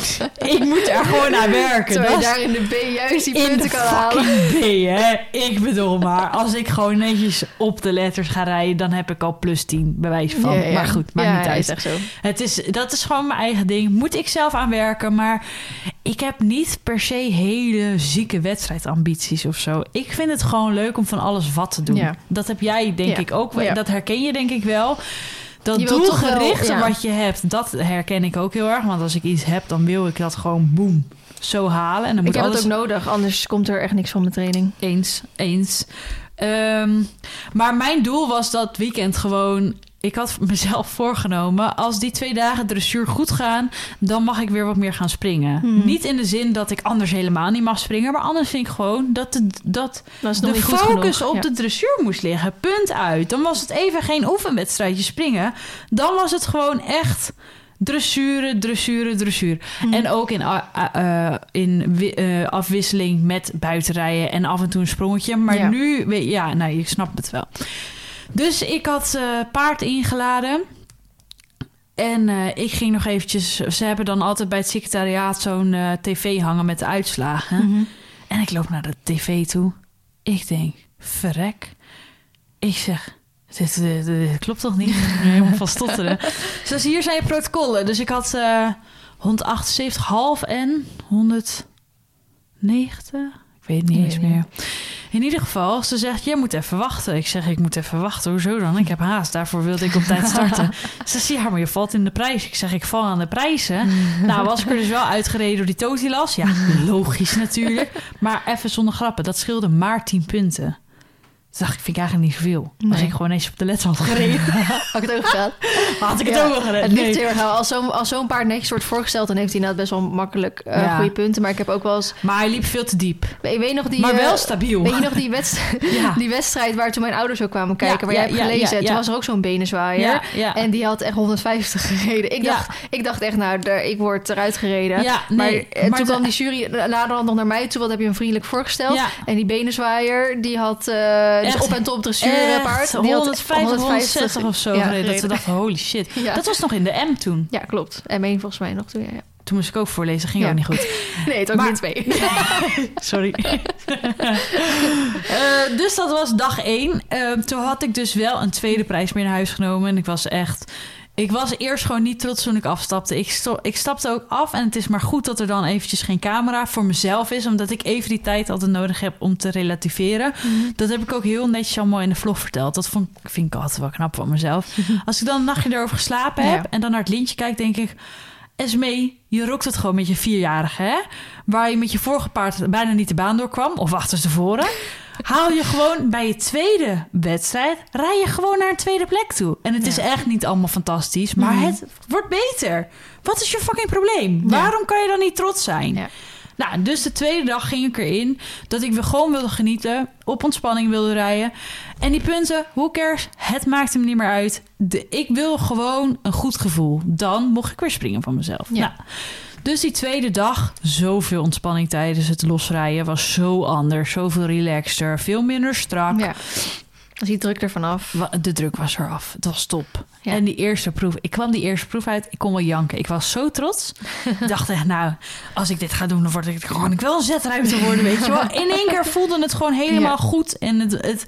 [0.56, 1.94] ik moet er gewoon aan werken.
[1.94, 4.24] Terwijl Dat je daar in de B juist die punten kan halen.
[4.24, 5.14] fucking B, hè.
[5.40, 8.78] Ik bedoel maar, als ik gewoon netjes op de letters ga rijden...
[8.78, 10.54] dan heb ik al plus 10, bij wijze van.
[10.54, 10.74] Ja, ja.
[10.74, 11.60] Maar goed, maakt ja, niet uit.
[11.60, 11.90] is echt zo.
[12.22, 13.90] Het is, dat is gewoon mijn eigen ding.
[13.90, 15.16] Moet ik zelf aan werken.
[15.16, 15.46] Maar
[16.02, 19.82] ik heb niet per se hele zieke wedstrijdambities of zo.
[19.92, 22.02] Ik vind het gewoon leuk om van alles wat te doen.
[22.28, 23.54] Dat heb jij denk ik ook.
[23.54, 23.74] wel.
[23.74, 24.98] Dat herken je denk ik wel.
[25.63, 26.80] Dat toch wel- ja.
[26.89, 28.84] wat je hebt, dat herken ik ook heel erg.
[28.84, 31.08] Want als ik iets heb, dan wil ik dat gewoon boem
[31.39, 32.10] zo halen.
[32.10, 34.21] En dan Ik moet heb alles het ook nodig, anders komt er echt niks van
[34.21, 34.71] mijn training.
[34.80, 35.86] eens, eens.
[36.36, 37.02] Ehm,
[37.54, 39.76] maar mijn doel was dat weekend gewoon.
[40.06, 44.66] Ik had mezelf voorgenomen, als die twee dagen dressuur goed gaan, dan mag ik weer
[44.66, 45.60] wat meer gaan springen.
[45.60, 45.86] Hmm.
[45.86, 48.74] Niet in de zin dat ik anders helemaal niet mag springen, maar anders vind ik
[48.74, 51.42] gewoon dat, de, dat de focus op Ja.
[51.42, 52.54] de dressuur moest liggen.
[52.60, 53.30] Punt uit.
[53.30, 55.54] Dan was het even geen oefenwedstrijdje springen.
[55.89, 57.34] Dan was het gewoon echt
[57.78, 59.58] dressuren, dressuren, dressuur.
[59.84, 59.94] Mhm.
[59.94, 60.44] En ook in,
[61.52, 65.36] in eh, afwisseling met buitenrijden en af en toe een sprongetje.
[65.36, 65.70] Maar Ja.
[65.70, 67.46] nu, weet- ja, nou, je snapt het wel.
[68.34, 70.62] Dus ik had eh, paard ingeladen.
[71.96, 73.56] En eh, ik ging nog eventjes...
[73.56, 77.69] Ze hebben dan altijd bij het secretariaat zo'n eh, tv hangen met de uitslagen.
[77.69, 77.84] Mhm.
[78.28, 79.72] En ik loop naar de tv toe.
[80.24, 81.74] Ik denk, verrek.
[82.60, 83.17] Ik zeg,
[83.58, 84.89] dit, dit- dit klopt toch niet?
[84.89, 86.19] Ik Helemaal van stotteren.
[86.69, 87.86] Dus hier zijn je protocollen.
[87.86, 88.69] Dus ik had eh
[89.17, 89.24] 178,5
[90.48, 93.43] en 190.
[93.63, 94.45] Ik weet niet eens meer.
[95.10, 97.15] In ieder geval, ze zegt, jij moet even wachten.
[97.15, 98.32] Ik zeg, ik moet even wachten.
[98.32, 98.78] Hoezo dan?
[98.78, 99.32] Ik heb haast.
[99.34, 100.69] Daarvoor wilde ik op tijd starten.
[101.06, 102.45] ze zegt, ja, maar je valt in de prijs.
[102.45, 103.88] Ik zeg, ik val aan de prijzen.
[104.26, 106.36] Nou, was ik er dus wel uitgereden door die Totilas.
[106.36, 106.47] Ja,
[106.86, 107.91] logisch natuurlijk.
[108.19, 110.78] Maar even zonder grappen, dat scheelde maar 10 punten.
[111.58, 112.74] Toen dacht ik, vind ik eigenlijk niet zoveel.
[112.92, 114.39] Als ik gewoon eens op de let had gereden,
[114.94, 115.52] Had ik het ook gedaan?
[116.00, 116.82] had ik het Ja, ook wel gereden.
[116.82, 117.18] Het ligt Nee.
[117.18, 117.56] heel erg aan.
[117.58, 120.82] Als zo'n zo'n paard netjes wordt voorgesteld, dan heeft hij inderdaad best wel makkelijk eh,
[120.82, 120.96] Ja.
[120.96, 121.42] goede punten.
[121.42, 122.13] Maar ik heb ook wel eens...
[122.20, 123.26] Maar hij liep veel te diep.
[123.42, 124.00] Weet, nog die...
[124.00, 124.82] maar eh, wel stabiel.
[124.84, 126.13] Weet je nog die wedstrijd, Ja.
[126.18, 128.86] die wedstrijd waar toen mijn ouders ook kwamen kijken, waar jij hebt gelezen?
[128.86, 130.22] Toen was er ook zo'n benenzwaaier.
[130.54, 132.32] En die had echt 150 gereden.
[132.32, 134.98] Ik, dacht, ik dacht echt, nou, daar- ik word eruit gereden.
[134.98, 137.82] Nee, maar eh, maar toen kwam die jury naderhand nog naar mij toe.
[137.82, 139.00] Wat heb je hem vriendelijk voorgesteld?
[139.26, 142.82] En die benenzwaaier, die had eh dus op en top dressuurpaard.
[142.82, 144.84] Echt, Die had 150, 160 of zo ja.
[144.84, 145.30] Dat we gereden.
[145.30, 146.08] dachten, holy shit.
[146.14, 146.34] Ja.
[146.34, 147.48] Dat was nog in de M toen.
[147.50, 148.02] Ja, klopt.
[148.06, 149.02] En één volgens mij nog toen.
[149.02, 149.22] Ja.
[149.44, 150.50] Toen moest ik ook voorlezen, ging Ja.
[150.50, 150.88] ook niet goed.
[151.28, 152.08] Nee, het ook Maar- niet twee.
[152.96, 153.34] Sorry.
[155.30, 157.02] Eh, dus dat was dag één.
[157.08, 159.89] Eh, toen had ik dus wel een tweede prijs mee naar huis genomen.
[159.89, 160.72] En ik was echt...
[161.16, 163.20] Ik was eerst gewoon niet trots toen ik afstapte.
[163.20, 166.01] Ik, sto- ik stapte ook af en het is maar goed dat er dan eventjes
[166.01, 169.49] geen camera voor mezelf is, omdat ik even die tijd altijd nodig heb om te
[169.51, 170.34] relativeren.
[170.76, 172.76] Dat heb ik ook heel netjes allemaal in de vlog verteld.
[172.76, 174.78] Dat vond, vind ik altijd wel knap van mezelf.
[175.05, 176.70] Als ik dan een nachtje erover geslapen heb Ja.
[176.70, 177.95] en dan naar het lintje kijk, denk ik...
[178.55, 180.97] Esmee, je rokt het gewoon met je vierjarige, hè?
[181.45, 184.68] Waar je met je vorige paard bijna niet de baan doorkwam, of achterstevoren.
[185.22, 189.57] Haal je gewoon bij je tweede wedstrijd, rij je gewoon naar een tweede plek toe.
[189.61, 191.66] En het is echt niet allemaal fantastisch, maar Mhm.
[191.66, 192.88] het wordt beter.
[193.24, 194.41] Wat is je fucking probleem?
[194.43, 194.61] Ja.
[194.61, 195.95] Waarom kan je dan niet trots zijn?
[195.95, 196.09] Ja.
[196.55, 200.43] Nou, dus de tweede dag ging ik erin dat ik weer gewoon wilde genieten, op
[200.43, 201.53] ontspanning wilde rijden.
[201.99, 203.30] En die punten, who cares?
[203.38, 204.61] Het maakt hem niet meer uit.
[204.78, 207.01] De, ik wil gewoon een goed gevoel.
[207.05, 208.68] Dan mocht ik weer springen van mezelf.
[208.72, 208.80] Ja.
[208.80, 208.91] Nou,
[209.64, 215.41] dus die tweede dag, zoveel ontspanning tijdens het losrijden, was zo anders, zoveel relaxter, veel
[215.41, 216.20] minder strak.
[216.20, 216.34] Ja.
[217.14, 218.11] Zie je druk ervan af.
[218.11, 219.34] Wa- De druk was eraf.
[219.34, 220.05] Het was top.
[220.22, 220.32] Ja.
[220.32, 222.97] En die eerste proef, ik kwam die eerste proef uit, ik kon wel janken.
[222.97, 223.91] Ik was zo trots.
[224.39, 225.14] ik dacht echt, nou,
[225.53, 228.26] als ik dit ga doen, dan word ik gewoon ik wel een zetruimte worden, weet
[228.26, 228.41] je wel.
[228.64, 230.18] In één keer voelde het gewoon helemaal Ja.
[230.18, 230.57] goed.
[230.57, 231.26] En het, het,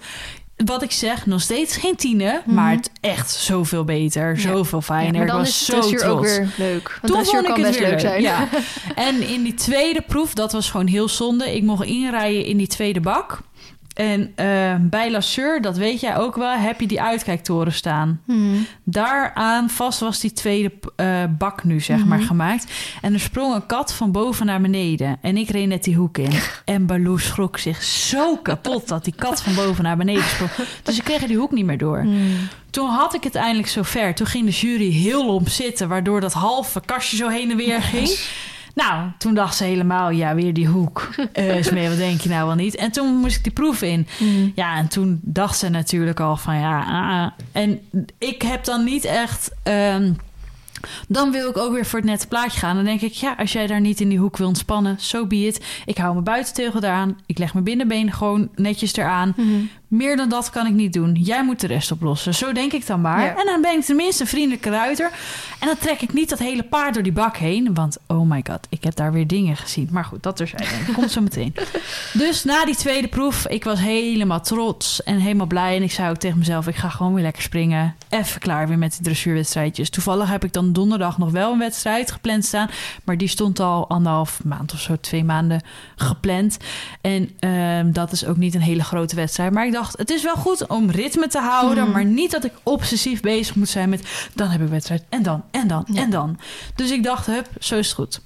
[0.66, 2.56] wat ik zeg, nog steeds geen tienen, Mhm.
[2.56, 4.42] maar het echt zoveel beter, Ja.
[4.42, 5.18] zoveel Ja, fijner.
[5.18, 6.18] maar dan ik was is zo het dressuur trots.
[6.18, 6.98] ook weer leuk.
[7.02, 8.22] Want Toen vond ik kan het best weer leuk zijn.
[8.22, 8.48] Ja.
[8.96, 11.56] En in die tweede proef, dat was gewoon heel zonde.
[11.56, 13.40] Ik mocht inrijden in die tweede bak.
[13.96, 18.22] En eh, bij Lasseur, dat weet jij ook wel, heb je die uitkijktoren staan.
[18.26, 18.68] Hmm.
[18.84, 22.72] Daaraan vast was die tweede eh, bak nu, zeg maar, gemaakt.
[23.02, 25.18] En er sprong een kat van boven naar beneden.
[25.22, 26.32] En ik reed net die hoek in.
[26.66, 30.52] En Baloo schrok zich zo kapot dat die kat van boven naar beneden sprong.
[30.84, 32.00] Dus ik kreeg die hoek niet meer door.
[32.00, 32.48] Hmm.
[32.70, 34.16] Toen had ik het eindelijk zover.
[34.16, 37.82] Toen ging de jury heel lomp zitten, waardoor dat halve kastje zo heen en weer
[37.82, 38.18] ging.
[38.76, 41.10] Nou, toen dacht ze helemaal, ja, weer die hoek.
[41.34, 42.76] Eh Smee, wat denk je nou wel niet?
[42.76, 44.08] En toen moest ik die proef in.
[44.18, 44.52] Hmm.
[44.56, 46.80] Ja, en toen dacht ze natuurlijk al van ja.
[46.80, 47.32] ah, ah.
[47.52, 47.80] En
[48.18, 49.52] ik heb dan niet echt.
[49.64, 50.12] ehm,
[51.08, 52.76] dan wil ik ook weer voor het nette plaatje gaan.
[52.76, 55.28] Dan denk ik, ja, als jij daar niet in die hoek wil ontspannen, zo so
[55.28, 55.66] be it.
[55.86, 57.18] Ik hou mijn buitenteugel eraan.
[57.26, 59.34] Ik leg mijn binnenbeen gewoon netjes eraan.
[59.36, 59.70] Hmm.
[59.88, 61.14] Meer dan dat kan ik niet doen.
[61.14, 62.34] Jij moet de rest oplossen.
[62.36, 63.22] Zo denk ik dan maar.
[63.22, 63.38] Ja.
[63.38, 65.12] En dan ben ik tenminste een vriendelijke ruiter.
[65.60, 67.74] En dan trek ik niet dat hele paard door die bak heen.
[67.74, 69.88] Want oh my god, ik heb daar weer dingen gezien.
[69.92, 70.66] Maar goed, dat terzijde.
[70.94, 71.54] Komt zo meteen.
[72.14, 75.76] Dus na die tweede proef, ik was helemaal trots en helemaal blij.
[75.76, 77.96] En ik zei ook tegen mezelf, ik ga gewoon weer lekker springen.
[78.10, 79.90] Even klaar weer met die dressuurwedstrijdjes.
[79.90, 82.70] Toevallig heb ik dan donderdag nog wel een wedstrijd gepland staan.
[83.04, 85.62] Maar die stond al anderhalf maand of zo, twee maanden
[85.96, 86.58] gepland.
[87.02, 89.52] En ehm, dat is ook niet een hele grote wedstrijd.
[89.52, 91.84] Maar ik dacht, het is wel goed om ritme te houden.
[91.84, 91.92] Mhm.
[91.94, 94.30] Maar niet dat ik obsessief bezig moet zijn met...
[94.34, 96.02] dan heb ik wedstrijd en dan, en dan, Ja.
[96.02, 96.40] en dan.
[96.76, 98.22] Dus ik dacht, hup, zo is het goed.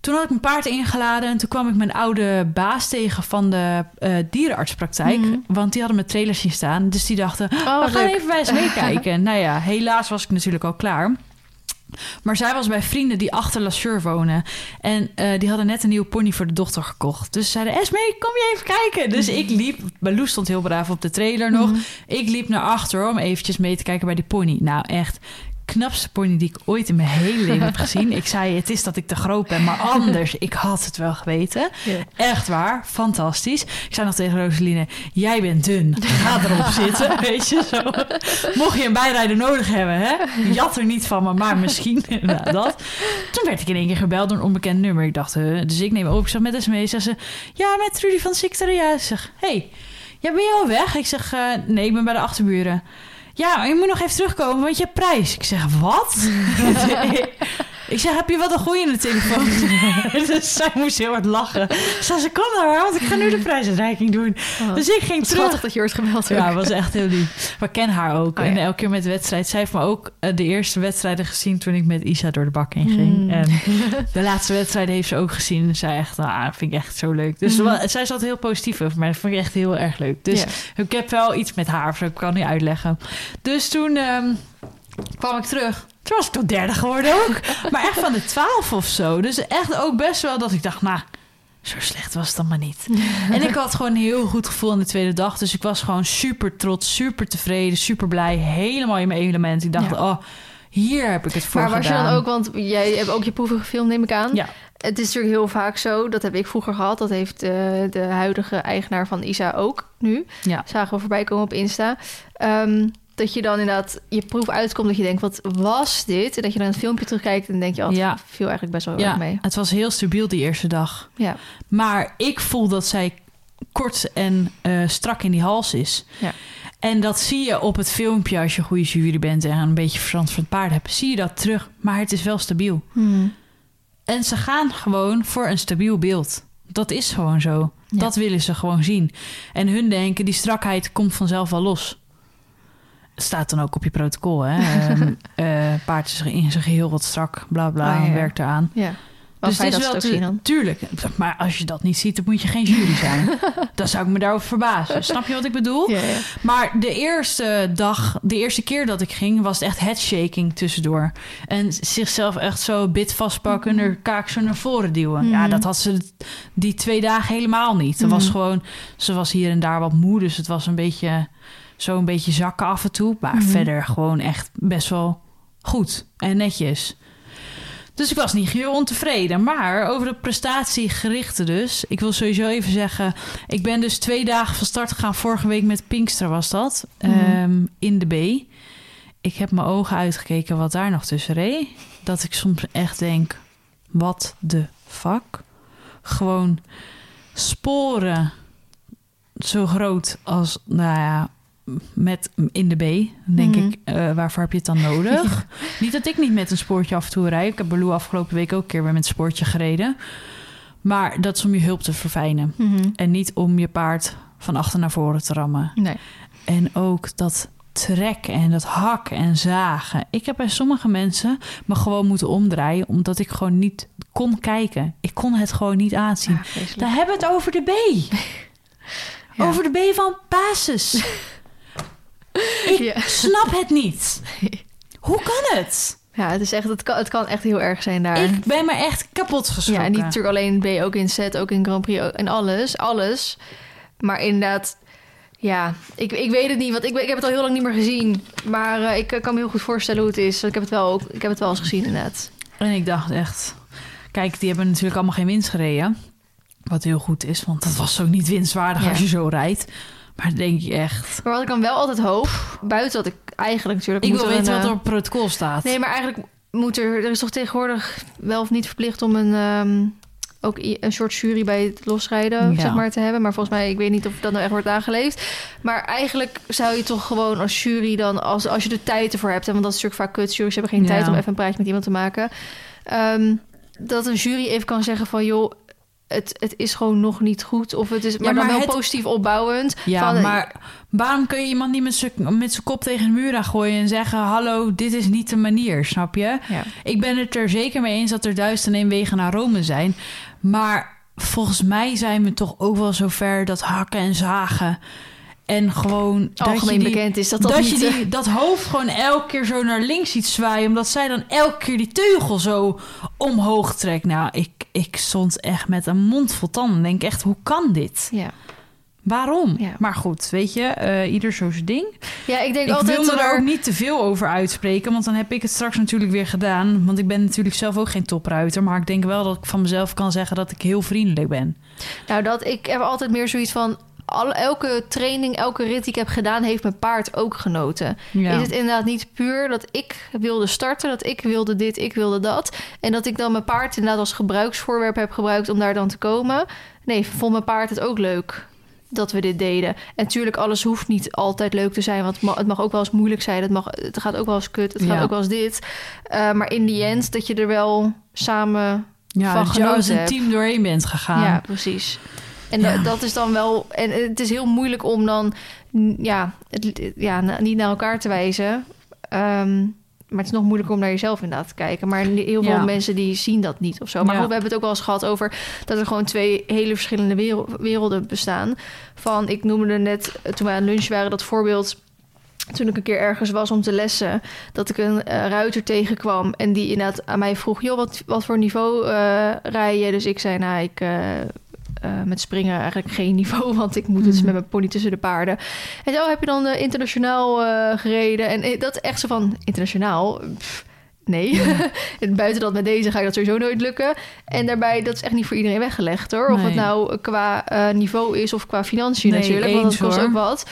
[0.00, 3.50] Toen had ik mijn paard ingeladen en toen kwam ik mijn oude baas tegen van
[3.50, 5.18] de eh, dierenartspraktijk.
[5.18, 5.36] Mhm.
[5.46, 6.88] Want die hadden mijn trailer zien staan.
[6.88, 8.14] Dus die dachten, Oh, we gaan leuk.
[8.14, 9.22] even bij eens meekijken.
[9.28, 11.12] nou ja, helaas was ik natuurlijk al klaar.
[12.22, 14.42] Maar zij was bij vrienden die achter Lasseur wonen.
[14.80, 17.32] En eh, die hadden net een nieuwe pony voor de dochter gekocht.
[17.32, 19.10] Dus ze zeiden, Esmee, kom je even kijken?
[19.10, 21.70] Dus ik liep, Baloo stond heel braaf op de trailer nog.
[21.70, 21.80] Mhm.
[22.06, 24.58] Ik liep naar achter om eventjes mee te kijken bij die pony.
[24.60, 25.18] Nou, echt
[25.66, 28.12] knapste pony die ik ooit in mijn hele leven heb gezien.
[28.12, 30.34] Ik zei, het is dat ik te groot ben, maar anders.
[30.34, 31.68] Ik had het wel geweten.
[32.16, 33.62] Echt waar, fantastisch.
[33.62, 35.96] Ik zei nog tegen Roseline, jij bent dun.
[36.00, 37.82] Ga erop zitten, weet je zo.
[38.54, 40.14] Mocht je een bijrijder nodig hebben, hè?
[40.52, 42.04] Jat er niet van me, maar misschien.
[42.20, 42.82] nou, dat.
[43.32, 45.04] Toen werd ik in één keer gebeld door een onbekend nummer.
[45.04, 45.62] Ik dacht, huh?
[45.66, 46.20] dus ik neem op.
[46.20, 46.86] Ik zag met SME.
[46.86, 47.14] Zeg ze,
[47.54, 48.94] ja, met Trudy van Secretariaat.
[48.94, 49.70] Ik zeg, hey,
[50.18, 50.94] ja, ben je al weg?
[50.94, 52.82] Ik zeg, eh, nee, ik ben bij de achterburen.
[53.36, 55.34] Ja, je moet nog even terugkomen, want je hebt prijs.
[55.34, 56.16] Ik zeg, wat?
[57.88, 59.44] ik zeg, heb je wat een goeie in de telefoon?
[60.26, 61.62] dus zij moest heel hard lachen.
[61.62, 64.36] Ik zei, ze kan nou, want ik ga nu de prijsuitreiking doen.
[64.62, 64.74] Oh.
[64.74, 65.40] Dus ik ging terug.
[65.42, 66.28] Schattig dat je wordt gebeld.
[66.28, 67.56] Ja, was echt heel lief.
[67.60, 68.38] Maar ken haar ook.
[68.38, 69.48] Oh, en elke keer met de wedstrijd.
[69.48, 72.50] Zij heeft me ook eh, de eerste wedstrijden gezien toen ik met Isa door de
[72.50, 73.16] bak heen ging.
[73.16, 73.30] Mm.
[73.30, 73.48] En
[74.12, 75.68] de laatste wedstrijd heeft ze ook gezien.
[75.68, 77.38] En zij echt, ah, vind ik echt zo leuk.
[77.38, 77.64] Dus Mm.
[77.64, 79.08] wel- zij zat heel positief over mij.
[79.08, 80.24] Dat vond ik echt heel erg leuk.
[80.24, 80.82] Dus Ja.
[80.82, 82.98] ik heb wel iets met haar, of zo, ik kan niet uitleggen.
[83.42, 84.24] Dus toen ehm,
[85.18, 85.86] kwam ik terug.
[86.06, 87.40] Toen was ik tot derde geworden ook.
[87.72, 89.20] maar echt van de twaalf of zo.
[89.20, 90.98] Dus echt ook best wel dat ik dacht, nou,
[91.62, 92.86] zo slecht was het dan maar niet.
[93.32, 95.38] en ik had gewoon een heel goed gevoel aan de tweede dag.
[95.38, 98.36] Dus ik was gewoon super trots, super tevreden, super blij.
[98.36, 99.64] Helemaal in mijn element.
[99.64, 100.08] Ik dacht, Ja.
[100.08, 100.16] oh,
[100.70, 103.32] hier heb ik het voor Maar was je dan ook, want jij hebt ook je
[103.32, 104.30] proeven gefilmd, neem ik aan.
[104.34, 104.48] Ja.
[104.76, 106.98] Het is natuurlijk heel vaak zo, dat heb ik vroeger gehad.
[106.98, 107.50] Dat heeft eh,
[107.90, 110.26] de huidige eigenaar van Isa ook nu.
[110.42, 110.62] Ja.
[110.66, 111.96] Zagen we voorbij komen op Insta.
[112.32, 116.36] Ehm, dat je dan inderdaad je proef uitkomt, dat je denkt, wat was dit?
[116.36, 118.18] En dat je dan het filmpje terugkijkt en dan denk je, oh, Ja.
[118.26, 119.38] viel eigenlijk best wel Ja, mee.
[119.40, 121.10] het was heel stabiel die eerste dag.
[121.16, 121.36] Ja.
[121.68, 123.14] Maar ik voel dat zij
[123.72, 126.04] kort en eh, strak in die hals is.
[126.18, 126.32] Ja.
[126.78, 129.74] En dat zie je op het filmpje als je een goede jury bent en een
[129.74, 130.92] beetje verstand van het paard hebt.
[130.92, 132.82] Zie je dat terug, maar het is wel stabiel.
[132.92, 133.34] Hmm.
[134.04, 136.44] En ze gaan gewoon voor een stabiel beeld.
[136.66, 137.72] Dat is gewoon zo.
[137.88, 137.98] Ja.
[137.98, 139.10] Dat willen ze gewoon zien.
[139.52, 142.00] En hun denken, die strakheid komt vanzelf wel los.
[143.16, 144.58] Staat dan ook op je protocol, hè?
[144.88, 148.12] Ehm, eh, paard is in zijn geheel wat strak, bla bla, Oh, ja.
[148.12, 148.70] werkt eraan.
[148.74, 148.94] Ja.
[149.40, 150.38] Dus het dat is wel ook zien te- dan.
[150.42, 150.80] Tuurlijk,
[151.16, 153.28] maar als je dat niet ziet, dan moet je geen jury zijn.
[153.74, 155.04] dan zou ik me daarover verbazen.
[155.04, 155.90] Snap je wat ik bedoel?
[155.90, 156.16] Ja, ja.
[156.40, 161.12] Maar de eerste dag, de eerste keer dat ik ging, was het echt headshaking tussendoor.
[161.46, 165.28] En zichzelf echt zo bit vastpakken en er kaak zo naar voren duwen.
[165.28, 165.50] Ja, Mhm.
[165.50, 165.98] dat had ze
[166.54, 167.98] die twee dagen helemaal niet.
[168.00, 168.32] Het was Mhm.
[168.32, 168.62] gewoon,
[168.96, 171.28] ze was hier en daar wat moe, dus het was een beetje
[171.76, 173.16] zo een beetje zakken af en toe.
[173.20, 173.44] Maar Mhm.
[173.46, 175.20] verder gewoon echt best wel
[175.60, 176.96] goed en netjes.
[177.94, 179.42] Dus ik was niet heel ontevreden.
[179.42, 181.84] Maar over de prestatiegerichte dus.
[181.88, 183.14] Ik wil sowieso even zeggen...
[183.46, 185.14] Ik ben dus twee dagen van start gegaan.
[185.14, 186.86] Vorige week met Pinkster was dat.
[187.00, 187.10] Mhm.
[187.12, 188.44] ehm, in de B.
[189.20, 191.68] Ik heb mijn ogen uitgekeken wat daar nog tussen reed.
[192.02, 193.38] Dat ik soms echt denk...
[193.90, 195.40] Wat de fuck?
[196.02, 196.58] Gewoon
[197.34, 198.32] sporen
[199.38, 200.58] zo groot als...
[200.64, 201.28] Nou ja,
[201.92, 203.66] met in de B, denk Mhm.
[203.66, 203.76] ik.
[203.84, 205.46] eh, waarvoor heb je het dan nodig?
[205.80, 207.52] Niet dat ik niet met een spoortje af en toe rijd.
[207.52, 209.96] Ik heb Baloo afgelopen week ook een keer weer met een spoortje gereden.
[210.80, 212.54] Maar dat is om je hulp te verfijnen.
[212.56, 212.88] Mhm.
[212.94, 215.72] En niet om je paard van achter naar voren te rammen.
[215.74, 215.96] Nee.
[216.44, 220.04] En ook dat trekken en dat hakken en zagen.
[220.10, 222.88] Ik heb bij sommige mensen me gewoon moeten omdraaien...
[222.88, 224.94] omdat ik gewoon niet kon kijken.
[225.00, 226.38] Ik kon het gewoon niet aanzien.
[226.44, 226.78] Vreselijk.
[226.78, 227.70] Dan hebben we het over de B.
[229.36, 229.46] Ja.
[229.48, 231.04] Over de B van basis.
[232.72, 233.00] ik Ja.
[233.00, 234.20] snap het niet.
[235.00, 235.98] Hoe kan het?
[236.14, 238.22] Ja, het, is echt, het, kan, het kan echt heel erg zijn daar.
[238.22, 239.74] Ik ben me echt kapot geschrokken.
[239.74, 242.12] ja, en niet natuurlijk alleen in B, ook in set, ook in Grand Prix ook-
[242.12, 242.76] en alles.
[242.78, 243.38] Alles.
[244.00, 244.76] Maar inderdaad,
[245.38, 247.62] ja, ik, ik weet het niet, want ik, ik heb het al heel lang niet
[247.62, 248.24] meer gezien.
[248.44, 250.40] Maar eh, ik eh, kan me heel goed voorstellen hoe het is.
[250.40, 252.30] Want ik heb het wel, ook, ik heb het wel eens gezien inderdaad.
[252.58, 253.54] En ik dacht echt...
[254.10, 255.96] Kijk, die hebben natuurlijk allemaal geen winst gereden.
[256.62, 258.88] Wat heel goed is, want dat was ook niet winstwaardig Ja.
[258.88, 259.64] als je zo rijdt.
[260.16, 261.20] Maar denk je echt...
[261.24, 262.28] Maar wat ik dan wel altijd hoop,
[262.62, 264.04] buiten dat ik eigenlijk natuurlijk...
[264.06, 265.64] Ik moet wil weten een, wat er op protocol staat.
[265.64, 267.04] Nee, maar eigenlijk moet er...
[267.04, 269.34] Er is toch tegenwoordig wel of niet verplicht om een...
[269.34, 269.84] ehm,
[270.40, 272.60] ook een soort jury bij het losrijden, Ja.
[272.60, 273.22] zeg maar, te hebben.
[273.22, 275.22] Maar volgens mij, ik weet niet of dat nou echt wordt aangeleefd.
[275.60, 278.22] Maar eigenlijk zou je toch gewoon als jury dan...
[278.22, 279.46] Als, als je de tijd ervoor hebt...
[279.46, 280.36] hè, want dat is natuurlijk vaak kut.
[280.36, 280.88] Juries hebben geen Ja.
[280.88, 282.28] tijd om even een praatje met iemand te maken.
[282.82, 283.34] ehm,
[283.78, 285.24] dat een jury even kan zeggen van...
[285.24, 285.50] joh,
[286.08, 287.74] het, het is gewoon nog niet goed.
[287.74, 289.74] Of het is maar, maar dan wel het- positief opbouwend.
[289.84, 290.54] Ja, van, maar
[290.90, 291.94] waarom kun je iemand niet met
[292.52, 295.84] zijn kop tegen de muur aan gooien en zeggen: Hallo, dit is niet de manier,
[295.84, 296.38] snap je?
[296.48, 296.62] Ja.
[296.82, 299.94] Ik ben het er zeker mee eens dat er duizend en wegen naar Rome zijn.
[300.40, 304.78] Maar volgens mij zijn we toch ook wel zover dat hakken en zagen.
[305.46, 309.26] En gewoon algemeen die, bekend is dat dat, je eh, die, dat hoofd gewoon elke
[309.26, 310.68] keer zo naar links ziet zwaaien.
[310.68, 312.80] Omdat zij dan elke keer die teugel zo
[313.16, 314.04] omhoog trekt.
[314.04, 316.82] Nou, ik, ik stond echt met een mond vol tanden.
[316.82, 318.08] Denk echt, hoe kan dit?
[318.12, 318.30] ja.
[319.02, 319.54] Waarom?
[319.58, 319.72] Ja.
[319.78, 321.86] Maar goed, weet je, eh, ieder zo zijn ding.
[322.26, 322.96] ja, ik denk Ik altijd...
[322.96, 325.76] wil me er- ook niet te veel over uitspreken, want dan heb ik het straks
[325.76, 326.84] natuurlijk weer gedaan.
[326.86, 329.60] Want ik ben natuurlijk zelf ook geen topruiter, maar ik denk wel dat ik van
[329.60, 331.56] mezelf kan zeggen dat ik heel vriendelijk ben.
[332.06, 333.76] Nou, dat ik heb altijd meer zoiets van...
[334.06, 336.42] Alle, elke training, elke rit die ik heb gedaan...
[336.42, 337.98] heeft mijn paard ook genoten.
[338.10, 338.30] Ja.
[338.30, 340.90] Is het inderdaad niet puur dat ik wilde starten...
[340.90, 342.56] dat ik wilde dit, ik wilde dat...
[342.80, 345.48] en dat ik dan mijn paard inderdaad als gebruiksvoorwerp heb gebruikt...
[345.48, 346.44] om daar dan te komen?
[346.84, 348.46] Nee, vond mijn paard het ook leuk
[348.88, 349.68] dat we dit deden.
[349.68, 352.02] En natuurlijk, alles hoeft niet altijd leuk te zijn...
[352.02, 353.42] want het mag, ook wel eens moeilijk zijn.
[353.42, 355.02] Het, mag, het gaat ook wel eens kut, het gaat Ja.
[355.02, 355.58] ook wel eens dit.
[356.12, 359.70] Uh, maar in die end, dat je er wel samen ja, van dat je als
[359.70, 360.08] genoten een hebt.
[360.10, 361.22] team doorheen bent gegaan.
[361.22, 361.98] Ja, precies.
[362.50, 362.74] En Ja.
[362.74, 363.66] dat, dat is dan wel.
[363.70, 365.32] En het is heel moeilijk om dan
[365.98, 368.64] ja, het, ja niet naar elkaar te wijzen.
[369.08, 369.58] Ehm,
[370.08, 371.88] maar het is nog moeilijker om naar jezelf inderdaad te kijken.
[371.88, 372.64] Maar heel veel Ja.
[372.64, 374.04] mensen die zien dat niet of zo.
[374.04, 374.18] Maar Ja.
[374.20, 375.32] goed, we hebben het ook wel eens gehad over
[375.64, 378.54] dat er gewoon twee hele verschillende werel- werelden bestaan.
[378.94, 381.84] Van, ik noemde net eh, toen we aan lunch waren dat voorbeeld.
[382.52, 384.22] Toen ik een keer ergens was om te lessen,
[384.52, 388.24] dat ik een eh, ruiter tegenkwam en die inderdaad aan mij vroeg: joh, wat, wat
[388.24, 389.90] voor niveau eh rij je?
[389.90, 390.80] Dus ik zei: Nou, ik
[391.82, 394.24] eh, met springen eigenlijk geen niveau, want ik moet dus Mhm.
[394.24, 395.38] met mijn pony tussen de paarden.
[395.84, 398.28] En zo heb je dan eh, internationaal eh, gereden.
[398.28, 400.20] En dat is echt zo van internationaal.
[400.38, 400.64] Pff,
[401.04, 401.42] nee,
[402.00, 403.94] En buiten dat met deze ga je dat sowieso nooit lukken.
[404.24, 406.28] En daarbij, dat is echt niet voor iedereen weggelegd hoor.
[406.28, 409.96] Of het nou qua niveau is of qua financiën Nee, natuurlijk, want dat eens, kost
[409.96, 410.06] hoor.
[410.06, 410.46] ook wat.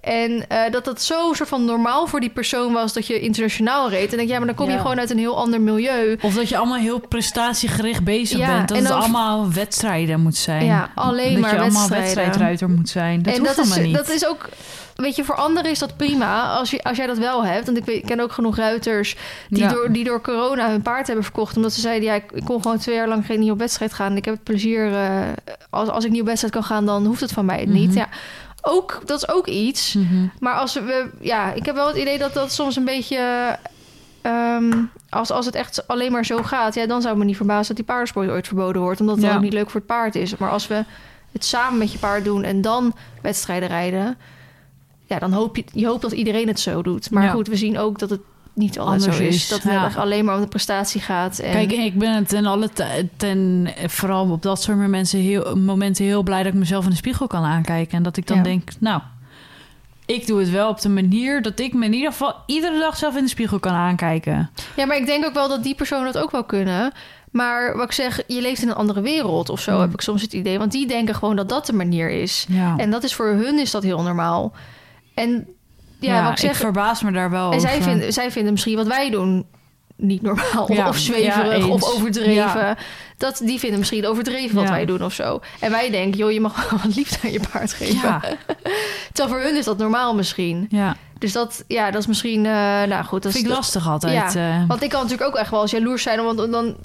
[0.00, 3.90] En eh, dat dat zo soort van normaal voor die persoon was dat je internationaal
[3.90, 4.10] reed.
[4.10, 4.80] En denk ja, maar dan kom je Ja.
[4.80, 6.18] gewoon uit een heel ander milieu.
[6.22, 8.68] Of dat je allemaal heel prestatiegericht bezig Ja, bent.
[8.68, 10.64] Dat het allemaal wedstrijden moet zijn.
[10.64, 13.22] Ja, alleen dat maar je allemaal wedstrijdruiter moet zijn.
[13.22, 13.96] Dat en hoeft dat is, allemaal niet.
[13.96, 14.48] dat is ook,
[14.96, 17.66] weet je, voor anderen is dat prima als, je, als jij dat wel hebt.
[17.66, 19.16] Want ik, weet, ik ken ook genoeg ruiters
[19.48, 19.68] die, Ja.
[19.68, 21.56] door, die door corona hun paard hebben verkocht.
[21.56, 23.92] Omdat ze zeiden, ja, ik, ik kon gewoon twee jaar lang geen niet op wedstrijd
[23.92, 24.10] gaan.
[24.10, 25.20] En ik heb het plezier, eh,
[25.70, 27.88] als, als ik niet op wedstrijd kan gaan, dan hoeft het van mij niet.
[27.88, 27.98] Mhm.
[27.98, 28.08] Ja,
[28.62, 29.94] ook, dat is ook iets.
[29.94, 30.26] Mhm.
[30.40, 33.56] Maar als we, ja, ik heb wel het idee dat dat soms een beetje.
[34.22, 34.72] ehm,
[35.08, 37.66] als, als het echt alleen maar zo gaat, ja, dan zou het me niet verbazen
[37.66, 39.00] dat die paardensport ooit verboden wordt.
[39.00, 39.34] Omdat het Ja.
[39.34, 40.36] ook niet leuk voor het paard is.
[40.36, 40.84] Maar als we
[41.32, 44.16] het samen met je paard doen en dan wedstrijden rijden,
[45.06, 47.10] ja, dan hoop je, je hoopt dat iedereen het zo doet.
[47.10, 47.30] Maar Ja.
[47.30, 48.20] goed, we zien ook dat het
[48.58, 49.34] niet altijd Anders zo is.
[49.34, 49.84] is, Dat het ja.
[49.84, 51.38] echt alleen maar om de prestatie gaat.
[51.38, 52.68] En, Kijk, ik ben ten alle
[53.16, 56.96] ten vooral op dat soort momenten heel, momenten heel blij dat ik mezelf in de
[56.96, 57.96] spiegel kan aankijken.
[57.96, 58.42] En dat ik dan Ja.
[58.42, 59.00] denk, nou,
[60.06, 62.96] ik doe het wel op de manier dat ik me in ieder geval iedere dag
[62.96, 64.50] zelf in de spiegel kan aankijken.
[64.76, 66.92] Ja, maar ik denk ook wel dat die personen dat ook wel kunnen.
[67.30, 69.80] Maar wat ik zeg, je leeft in een andere wereld of zo, Hmm.
[69.80, 70.58] heb ik soms het idee.
[70.58, 72.46] Want die denken gewoon dat dat de manier is.
[72.48, 74.52] Ja, En dat is voor hun is dat heel normaal.
[75.14, 75.46] En
[76.00, 78.86] ja, wat ik zeg, verbaas me daar wel en zij vinden, zij vinden misschien wat
[78.86, 79.46] wij doen
[79.98, 80.72] niet normaal.
[80.72, 82.34] Ja, of zweverig ja, of overdreven.
[82.34, 82.76] Ja.
[83.16, 85.40] Dat, die vinden misschien overdreven wat wij doen of zo.
[85.60, 88.20] En wij denken, joh, je mag wel wat liefde aan je paard geven.
[89.12, 90.66] Terwijl voor hun is dat normaal misschien.
[90.70, 90.96] ja.
[91.18, 92.46] Dus dat, ja, dat is misschien...
[92.46, 92.52] eh,
[92.82, 94.32] nou goed, dat vind ik lastig altijd.
[94.32, 94.68] Ja, eh.
[94.68, 96.22] Want ik kan natuurlijk ook echt wel eens jaloers zijn.
[96.22, 96.76] Want dan,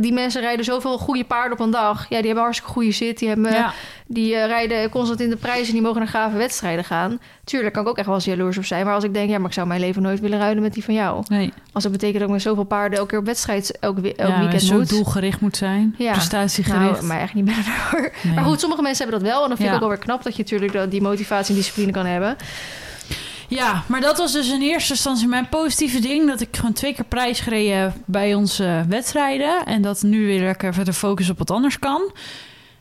[0.00, 2.00] die mensen rijden zoveel goede paarden op een dag.
[2.08, 3.18] Ja, die hebben hartstikke goede zit.
[3.18, 3.72] Die, hebben, ja.
[4.06, 5.72] die eh, rijden constant in de prijzen.
[5.72, 7.20] Die mogen naar gave wedstrijden gaan.
[7.44, 8.84] Tuurlijk kan ik ook echt wel eens jaloers op zijn.
[8.84, 10.84] Maar als ik denk, ja, maar ik zou mijn leven nooit willen ruilen met die
[10.84, 11.24] van jou.
[11.28, 11.52] Nee.
[11.72, 14.38] Als dat betekent dat ik met zoveel paarden elke keer op wedstrijd, elk, elk ja,
[14.38, 14.88] weekend zo moet.
[14.88, 15.94] doelgericht moet zijn.
[15.98, 16.12] Ja.
[16.12, 16.92] Prestatiegericht.
[16.92, 18.12] Nou, maar echt niet meer hoor.
[18.22, 18.34] Nee.
[18.34, 19.42] Maar goed, sommige mensen hebben dat wel.
[19.42, 21.92] En dan vind ik ook wel weer knap dat je natuurlijk die motivatie en discipline
[21.92, 22.36] kan hebben.
[23.48, 26.26] Ja, maar dat was dus in eerste instantie mijn positieve ding.
[26.26, 29.64] Dat ik gewoon twee keer prijs gereden bij onze wedstrijden.
[29.64, 32.12] En dat nu weer lekker verder focus op wat anders kan.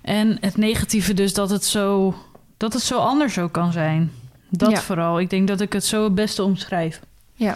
[0.01, 2.15] En het negatieve dus dat het zo,
[2.57, 4.11] dat het zo anders ook kan zijn.
[4.49, 4.81] Dat Ja.
[4.81, 5.19] vooral.
[5.19, 6.99] Ik denk dat ik het zo het beste omschrijf.
[7.33, 7.55] Ja.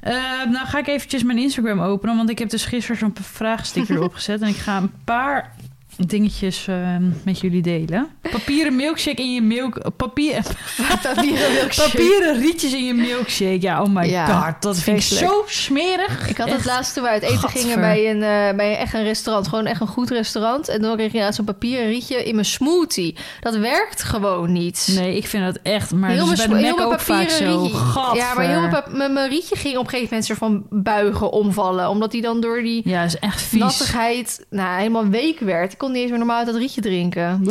[0.00, 0.12] Eh,
[0.50, 2.16] nou ga ik eventjes mijn Instagram openen.
[2.16, 4.40] Want ik heb dus gisteren zo'n vraagsticker erop gezet.
[4.40, 5.53] En ik ga een paar
[5.96, 6.76] dingetjes eh,
[7.24, 8.08] met jullie delen.
[8.30, 9.96] Papieren milkshake in je milk...
[9.96, 10.42] Papier,
[11.02, 11.90] Papieren milkshake.
[11.90, 13.60] Papieren rietjes in je milkshake.
[13.60, 14.62] Ja, oh my Ja, god.
[14.62, 16.28] Dat vind ik zo smerig.
[16.28, 16.66] Ik had het Echt.
[16.66, 19.48] laatst toen we uit eten gingen bij een, eh, bij echt een restaurant.
[19.48, 20.68] Gewoon echt een goed restaurant.
[20.68, 23.16] En dan kreeg je inderdaad zo'n papieren rietje in mijn smoothie.
[23.40, 24.88] Dat werkt gewoon niet.
[24.94, 25.92] Nee, ik vind dat echt...
[25.92, 28.14] Maar heel mijn, bij de heel Mac mijn ook vaak papieren zo.
[28.14, 31.30] Ja, maar heel mijn, pap- mijn, mijn rietje ging op een gegeven moment van buigen,
[31.32, 31.88] omvallen.
[31.88, 33.60] Omdat die dan door die Ja, is echt vies.
[33.60, 35.72] nattigheid nou, helemaal week werd.
[35.72, 37.46] Ik kon niet eens meer normaal uit dat rietje drinken.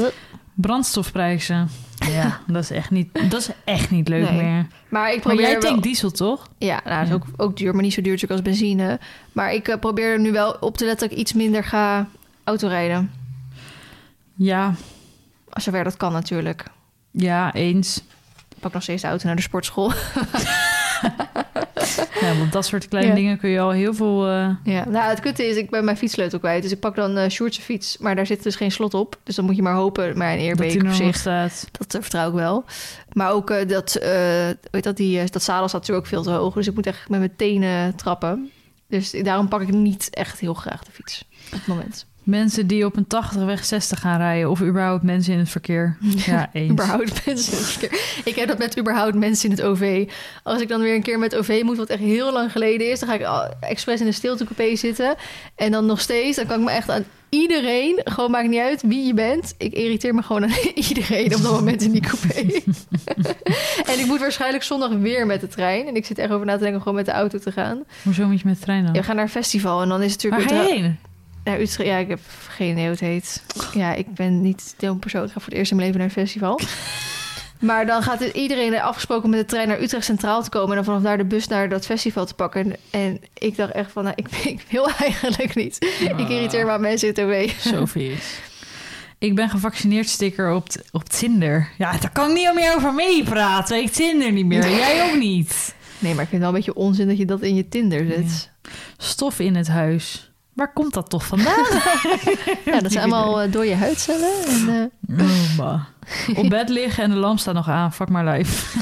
[0.53, 1.69] Brandstofprijzen.
[1.97, 4.41] Ja, dat is echt niet, dat is echt niet leuk Nee.
[4.43, 4.67] meer.
[4.89, 5.81] Maar ik Maar probeer jij wel...
[5.81, 6.47] diesel, toch?
[6.57, 7.13] Ja, nou, dat is Ja.
[7.15, 8.99] ook, ook duur, maar niet zo duur natuurlijk als benzine.
[9.31, 12.07] Maar ik eh, probeer er nu wel op te letten dat ik iets minder ga
[12.43, 13.11] autorijden.
[14.35, 14.73] Ja,
[15.49, 16.63] Als zover dat kan natuurlijk.
[17.11, 17.97] ja, eens.
[18.55, 19.91] Ik pak nog steeds de auto naar de sportschool.
[22.21, 23.15] Ja, want dat soort kleine Ja.
[23.15, 24.27] dingen kun je al heel veel...
[24.27, 26.61] eh, Ja, nou het kutte is, ik ben mijn fietssleutel kwijt.
[26.63, 29.19] Dus ik pak dan eh Sjoerdse fiets, maar daar zit dus geen slot op.
[29.23, 31.67] Dus dan moet je maar hopen, maar een eerbeek op zich, staat.
[31.71, 32.65] dat eh, vertrouw ik wel.
[33.11, 33.93] Maar ook dat,
[34.71, 36.53] weet dat, die, dat zadel staat natuurlijk ook veel te hoog.
[36.53, 38.49] Dus ik moet echt met mijn tenen trappen.
[38.87, 42.05] Dus daarom pak ik niet echt heel graag de fiets op het moment.
[42.23, 44.49] Mensen die op een 80 weg 60 gaan rijden.
[44.49, 45.97] Of überhaupt mensen in het verkeer.
[46.25, 46.71] Ja, eens.
[46.71, 47.99] Überhaupt mensen in het verkeer.
[48.25, 50.09] Ik heb dat met überhaupt mensen in het OV.
[50.43, 52.99] Als ik dan weer een keer met OV moet, wat echt heel lang geleden is...
[52.99, 55.15] dan ga ik al- expres in de stiltecoupé zitten.
[55.55, 58.01] En dan nog steeds, dan kan ik me echt aan iedereen...
[58.03, 59.53] gewoon maakt niet uit wie je bent.
[59.57, 60.51] Ik irriteer me gewoon aan
[60.89, 62.61] iedereen op dat moment in die coupé.
[63.91, 65.87] en ik moet waarschijnlijk zondag weer met de trein.
[65.87, 67.83] En ik zit echt over na te denken om gewoon met de auto te gaan.
[68.03, 68.93] Hoezo moet je met de trein dan?
[68.93, 70.61] Ja, we gaan naar een festival en dan is het Waar natuurlijk...
[70.61, 70.97] ga je weer heen?
[71.43, 71.89] Naar Utrecht.
[71.89, 73.43] Ja, ik heb geen idee hoe het heet.
[73.73, 75.23] Ja, ik ben niet zo'n persoon.
[75.23, 76.59] Ik ga voor het eerst in mijn leven naar een festival.
[77.59, 80.69] Maar dan gaat het iedereen afgesproken met de trein naar Utrecht Centraal te komen...
[80.69, 82.61] en dan vanaf daar de bus naar dat festival te pakken.
[82.65, 85.77] En, en ik dacht echt van, nou, ik, ik wil eigenlijk niet.
[86.17, 87.49] Ik irriteer me aan mensen in.
[87.59, 88.39] Zo vies.
[89.17, 91.69] Ik ben gevaccineerd sticker op, t- op Tinder.
[91.77, 93.77] Ja, daar kan ik niet meer over meepraten.
[93.77, 94.69] Ik Tinder niet meer.
[94.69, 95.75] Jij ook niet.
[95.99, 98.05] Nee, maar ik vind het wel een beetje onzin dat je dat in je Tinder
[98.07, 98.49] zet.
[98.97, 100.31] Stof in het huis.
[100.53, 101.65] Waar komt dat toch vandaan?
[102.65, 104.31] Ja, dat zijn allemaal uh, dode huidcellen.
[104.47, 105.59] En, uh...
[105.59, 105.83] Oh.
[106.43, 107.93] Op bed liggen en de lamp staat nog aan.
[107.93, 108.79] Fuck my life.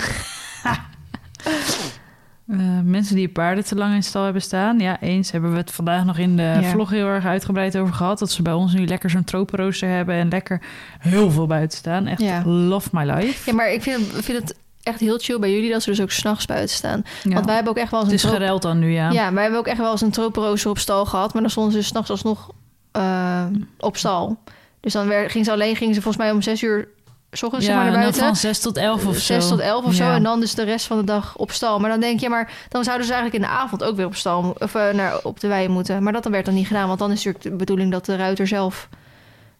[2.47, 4.79] Uh, mensen die paarden te lang in stal hebben staan.
[4.79, 6.63] Ja, eens hebben we het vandaag nog in de Ja.
[6.63, 8.19] vlog heel erg uitgebreid over gehad.
[8.19, 10.61] Dat ze bij ons nu lekker zo'n tropenrooster hebben en lekker
[10.99, 12.07] heel veel buiten staan.
[12.07, 12.41] Echt Ja.
[12.45, 13.49] love my life.
[13.49, 16.11] Ja, maar ik vind, vind het echt heel chill bij jullie dat ze dus ook
[16.11, 17.03] s'nachts buiten staan.
[17.23, 17.33] Ja.
[17.33, 19.09] Want wij hebben ook echt wel eens het een is gereld dan nu, ja.
[19.09, 21.33] Ja, wij hebben ook echt wel eens een tropenrooster op stal gehad.
[21.33, 22.51] Maar dan stonden ze s'nachts alsnog
[22.91, 23.45] eh,
[23.79, 24.37] op stal.
[24.79, 26.87] Dus dan werd, ging ze alleen, gingen ze volgens mij om zes uur...
[27.31, 28.23] S ochtends zeg maar naar buiten.
[28.23, 29.19] van 6 tot 11 of zo.
[29.19, 30.03] 6 tot 11 of zo.
[30.03, 30.15] Ja.
[30.15, 31.79] En dan dus de rest van de dag op stal.
[31.79, 34.15] Maar dan denk je, maar dan zouden ze eigenlijk in de avond ook weer op
[34.15, 36.03] stal of eh, naar, op de wei moeten.
[36.03, 36.87] Maar dat dan werd dan niet gedaan.
[36.87, 38.89] Want dan is natuurlijk de bedoeling dat de ruiter zelf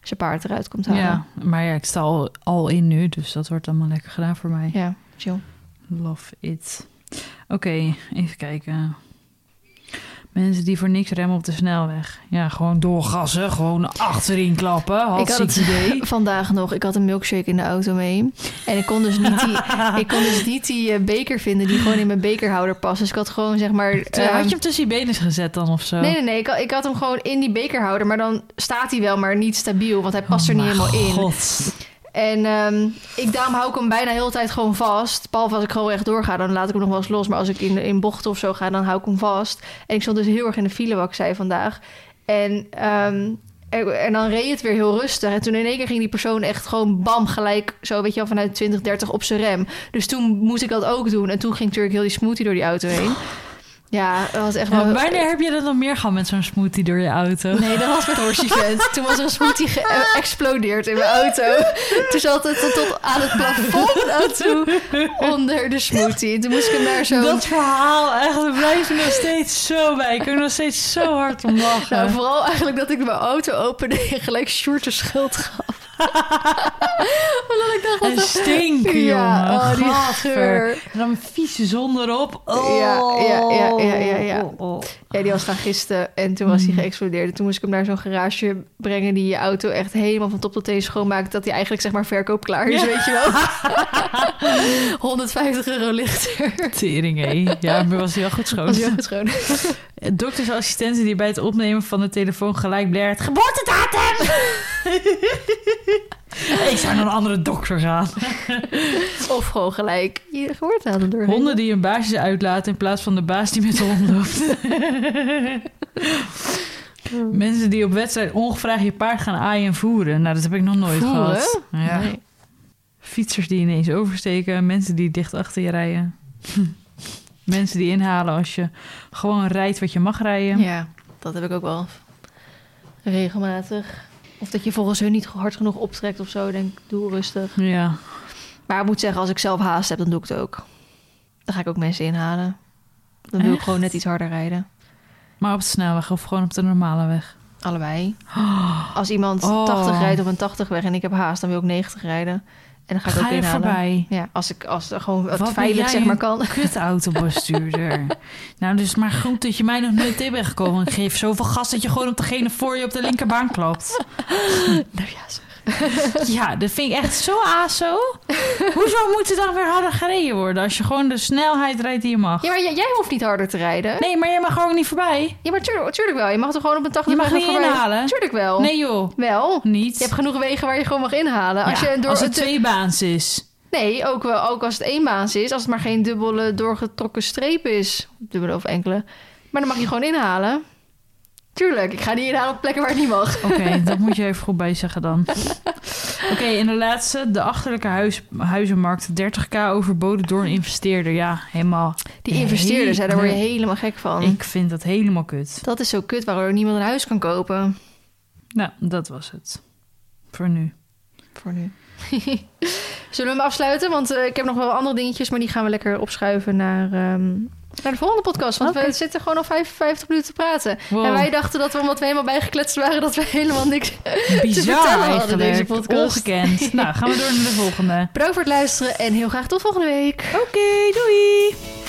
[0.02, 1.02] zijn paard eruit komt halen.
[1.02, 4.36] Ja, maar ja, ik sta al, al in nu, dus dat wordt allemaal lekker gedaan
[4.36, 4.70] voor mij.
[4.72, 5.40] ja chill.
[5.86, 6.86] Love it.
[7.48, 8.96] Oké, even kijken.
[10.32, 12.20] Mensen die voor niks remmen op de snelweg.
[12.30, 15.18] Ja, gewoon doorgassen, gewoon achterin klappen.
[15.18, 16.04] Ik had het idee.
[16.14, 16.72] vandaag nog.
[16.72, 18.32] Ik had een milkshake in de auto mee.
[18.66, 19.56] En ik kon dus niet die,
[20.02, 22.98] ik kon dus niet die eh, beker vinden die gewoon in mijn bekerhouder past.
[22.98, 23.96] Dus ik had gewoon zeg maar...
[23.96, 26.00] Had ehm, je hem tussen je benen gezet dan of zo?
[26.00, 26.38] Nee, nee, nee.
[26.38, 28.06] Ik had, ik had hem gewoon in die bekerhouder.
[28.06, 30.02] Maar dan staat hij wel, maar niet stabiel.
[30.02, 31.32] Want hij past er niet Oh helemaal in.
[32.12, 35.30] En ehm, ik, daarom hou ik hem bijna de hele tijd gewoon vast.
[35.30, 37.28] Behalve als ik gewoon echt doorga, dan laat ik hem nog wel eens los.
[37.28, 39.62] Maar als ik in, in bochten of zo ga, dan hou ik hem vast.
[39.86, 41.80] En ik stond dus heel erg in de file, wat ik zei vandaag.
[42.24, 43.30] En, ehm,
[43.68, 45.32] en, en dan reed het weer heel rustig.
[45.32, 48.20] En toen in één keer ging die persoon echt gewoon bam, gelijk zo, weet je
[48.20, 49.66] wel, vanuit 20, 30 op zijn rem.
[49.90, 51.28] Dus toen moest ik dat ook doen.
[51.28, 53.12] En toen ging natuurlijk heel die smoothie door die auto heen.
[53.92, 54.94] Ja, dat was echt Ja, wel...
[54.94, 57.52] wanneer heb je dat nog meer gehad met zo'n smoothie door je auto?
[57.58, 58.88] Nee, dat was met Horse Event.
[58.92, 61.42] Toen was er een smoothie geëxplodeerd in mijn auto.
[62.10, 64.80] Toen zat het tot, tot aan het plafond aan toe
[65.18, 66.34] onder de smoothie.
[66.34, 67.22] En toen moest ik hem naar zo'n...
[67.22, 70.14] Dat verhaal, echt, we blijven nog steeds zo bij.
[70.14, 71.96] Ik kan er nog steeds zo hard om lachen.
[71.96, 75.81] Nou, vooral eigenlijk dat ik mijn auto opende en gelijk Sjoerd de schuld gaf.
[77.52, 78.24] Omdat ik dacht en dat...
[78.24, 79.60] stinken, Ja, jongen.
[79.60, 80.70] oh, die geur.
[80.92, 82.42] En dan vieze zon erop.
[82.44, 82.76] Oh.
[82.78, 82.94] Ja,
[83.28, 84.40] ja, ja, ja, ja, ja.
[84.42, 84.82] Oh, oh.
[85.08, 86.74] Ja, die was gaan gisten en toen was Hmm.
[86.74, 87.28] hij geëxplodeerd.
[87.28, 90.38] En toen moest ik hem naar zo'n garage brengen die je auto echt helemaal van
[90.38, 91.32] top tot teen schoonmaakt.
[91.32, 92.86] Dat hij eigenlijk zeg maar verkoopklaar is, Ja.
[92.86, 93.30] weet je wel.
[95.10, 96.70] 150 euro lichter.
[96.70, 97.54] Tering, hé.
[97.60, 98.66] Ja, maar was hij wel goed schoon.
[98.66, 99.28] Was goed schoon.
[100.12, 103.20] Doktersassistenten die bij het opnemen van de telefoon gelijk blert.
[103.20, 104.26] Geboortedatum!
[106.70, 108.08] Ik zou naar een andere dokter gaan.
[109.30, 111.24] Of gewoon gelijk je geboortedatum door.
[111.24, 114.42] Honden die hun baasjes uitlaten in plaats van de baas die met de hond loopt.
[117.46, 120.22] Mensen die op wedstrijd ongevraagd je paard gaan aaien en voeren.
[120.22, 121.16] Nou, dat heb ik nog nooit Voeren?
[121.16, 121.60] gehad.
[121.72, 121.98] Ja.
[121.98, 122.20] Nee.
[122.98, 124.66] Fietsers die ineens oversteken.
[124.66, 126.14] Mensen die dicht achter je rijden.
[127.56, 128.68] Mensen die inhalen als je
[129.10, 130.58] gewoon rijdt wat je mag rijden.
[130.58, 130.86] Ja,
[131.18, 131.86] dat heb ik ook wel
[133.02, 134.04] regelmatig.
[134.38, 136.50] Of dat je volgens hun niet hard genoeg optrekt of zo.
[136.50, 137.52] Denk, doe rustig.
[137.56, 137.92] Ja.
[138.66, 140.64] Maar ik moet zeggen, als ik zelf haast heb, dan doe ik het ook.
[141.44, 142.56] Dan ga ik ook mensen inhalen.
[143.22, 144.66] Dan wil ik gewoon net iets harder rijden.
[145.38, 147.36] Maar op de snelweg of gewoon op de normale weg.
[147.60, 148.16] Allebei.
[148.94, 149.64] Als iemand Oh.
[149.64, 152.44] 80 rijdt op een 80 weg en ik heb haast, dan wil ik 90 rijden.
[152.86, 154.06] En dan ga ik Ga ook je voorbij?
[154.08, 156.46] Ja, als ik als gewoon Wat veilig zeg maar kan.
[156.46, 158.06] Kutautobestuurder.
[158.58, 160.86] nou, dus maar goed dat je mij nog nooit in bent gekomen.
[160.86, 163.96] Ik geef zoveel gas dat je gewoon op degene voor je op de linkerbaan klapt.
[164.90, 165.51] Nou ja, zeg.
[166.26, 167.96] Ja, dat vind ik echt zo aso.
[168.74, 172.10] Hoezo moet er dan weer harder gereden worden als je gewoon de snelheid rijdt die
[172.10, 172.42] je mag?
[172.42, 173.96] Ja, maar jij, jij hoeft niet harder te rijden.
[174.00, 175.36] Nee, maar jij mag gewoon niet voorbij.
[175.42, 176.28] Ja, maar tuurlijk, tuurlijk wel.
[176.28, 177.62] Je mag er gewoon op een 80 Je mag niet voorbij.
[177.68, 178.06] inhalen.
[178.06, 178.60] Tuurlijk wel.
[178.60, 179.60] Nee joh, Wel.
[179.62, 179.92] niet.
[179.98, 181.64] Je hebt genoeg wegen waar je gewoon mag inhalen.
[181.64, 183.46] Als, Ja, je door als het het tweebaans is.
[183.70, 185.52] Nee, ook, wel, ook als het eenbaans is.
[185.52, 188.08] Als het maar geen dubbele doorgetrokken streep is.
[188.18, 189.04] Dubbele of enkele.
[189.50, 190.62] Maar dan mag je gewoon inhalen.
[191.52, 193.44] Tuurlijk, ik ga niet inhalen op plekken waar het niet mag.
[193.44, 195.24] Oké, dat moet je even goed bij zeggen dan.
[196.30, 197.30] Oké, en de laatste.
[197.30, 199.08] De achterlijke huis, huizenmarkt.
[199.08, 201.12] 30k overboden door een investeerder.
[201.12, 201.94] Ja, helemaal.
[202.22, 204.22] Die investeerders, hè, daar word je helemaal gek van.
[204.22, 205.64] Ik vind dat helemaal kut.
[205.64, 207.78] Dat is zo kut, waardoor niemand een huis kan kopen.
[208.54, 209.62] Nou, dat was het.
[210.30, 210.72] Voor nu.
[211.32, 211.72] Voor nu.
[213.10, 213.90] Zullen we hem afsluiten?
[213.90, 216.92] Want eh, ik heb nog wel andere dingetjes, maar die gaan we lekker opschuiven naar,
[216.92, 217.30] ehm,
[217.82, 218.58] naar de volgende podcast.
[218.58, 220.78] Want we zitten gewoon al 55 minuten te praten.
[220.88, 221.04] Wow.
[221.04, 224.38] En wij dachten dat we, omdat we helemaal bijgekletst waren, dat we helemaal niks te
[224.42, 226.16] Bizar vertellen hadden deze podcast.
[226.16, 226.72] Ongekend.
[226.72, 228.08] nou, gaan we door naar de volgende.
[228.12, 230.24] Bedankt voor het luisteren en heel graag tot volgende week.
[230.34, 231.81] Oké, doei!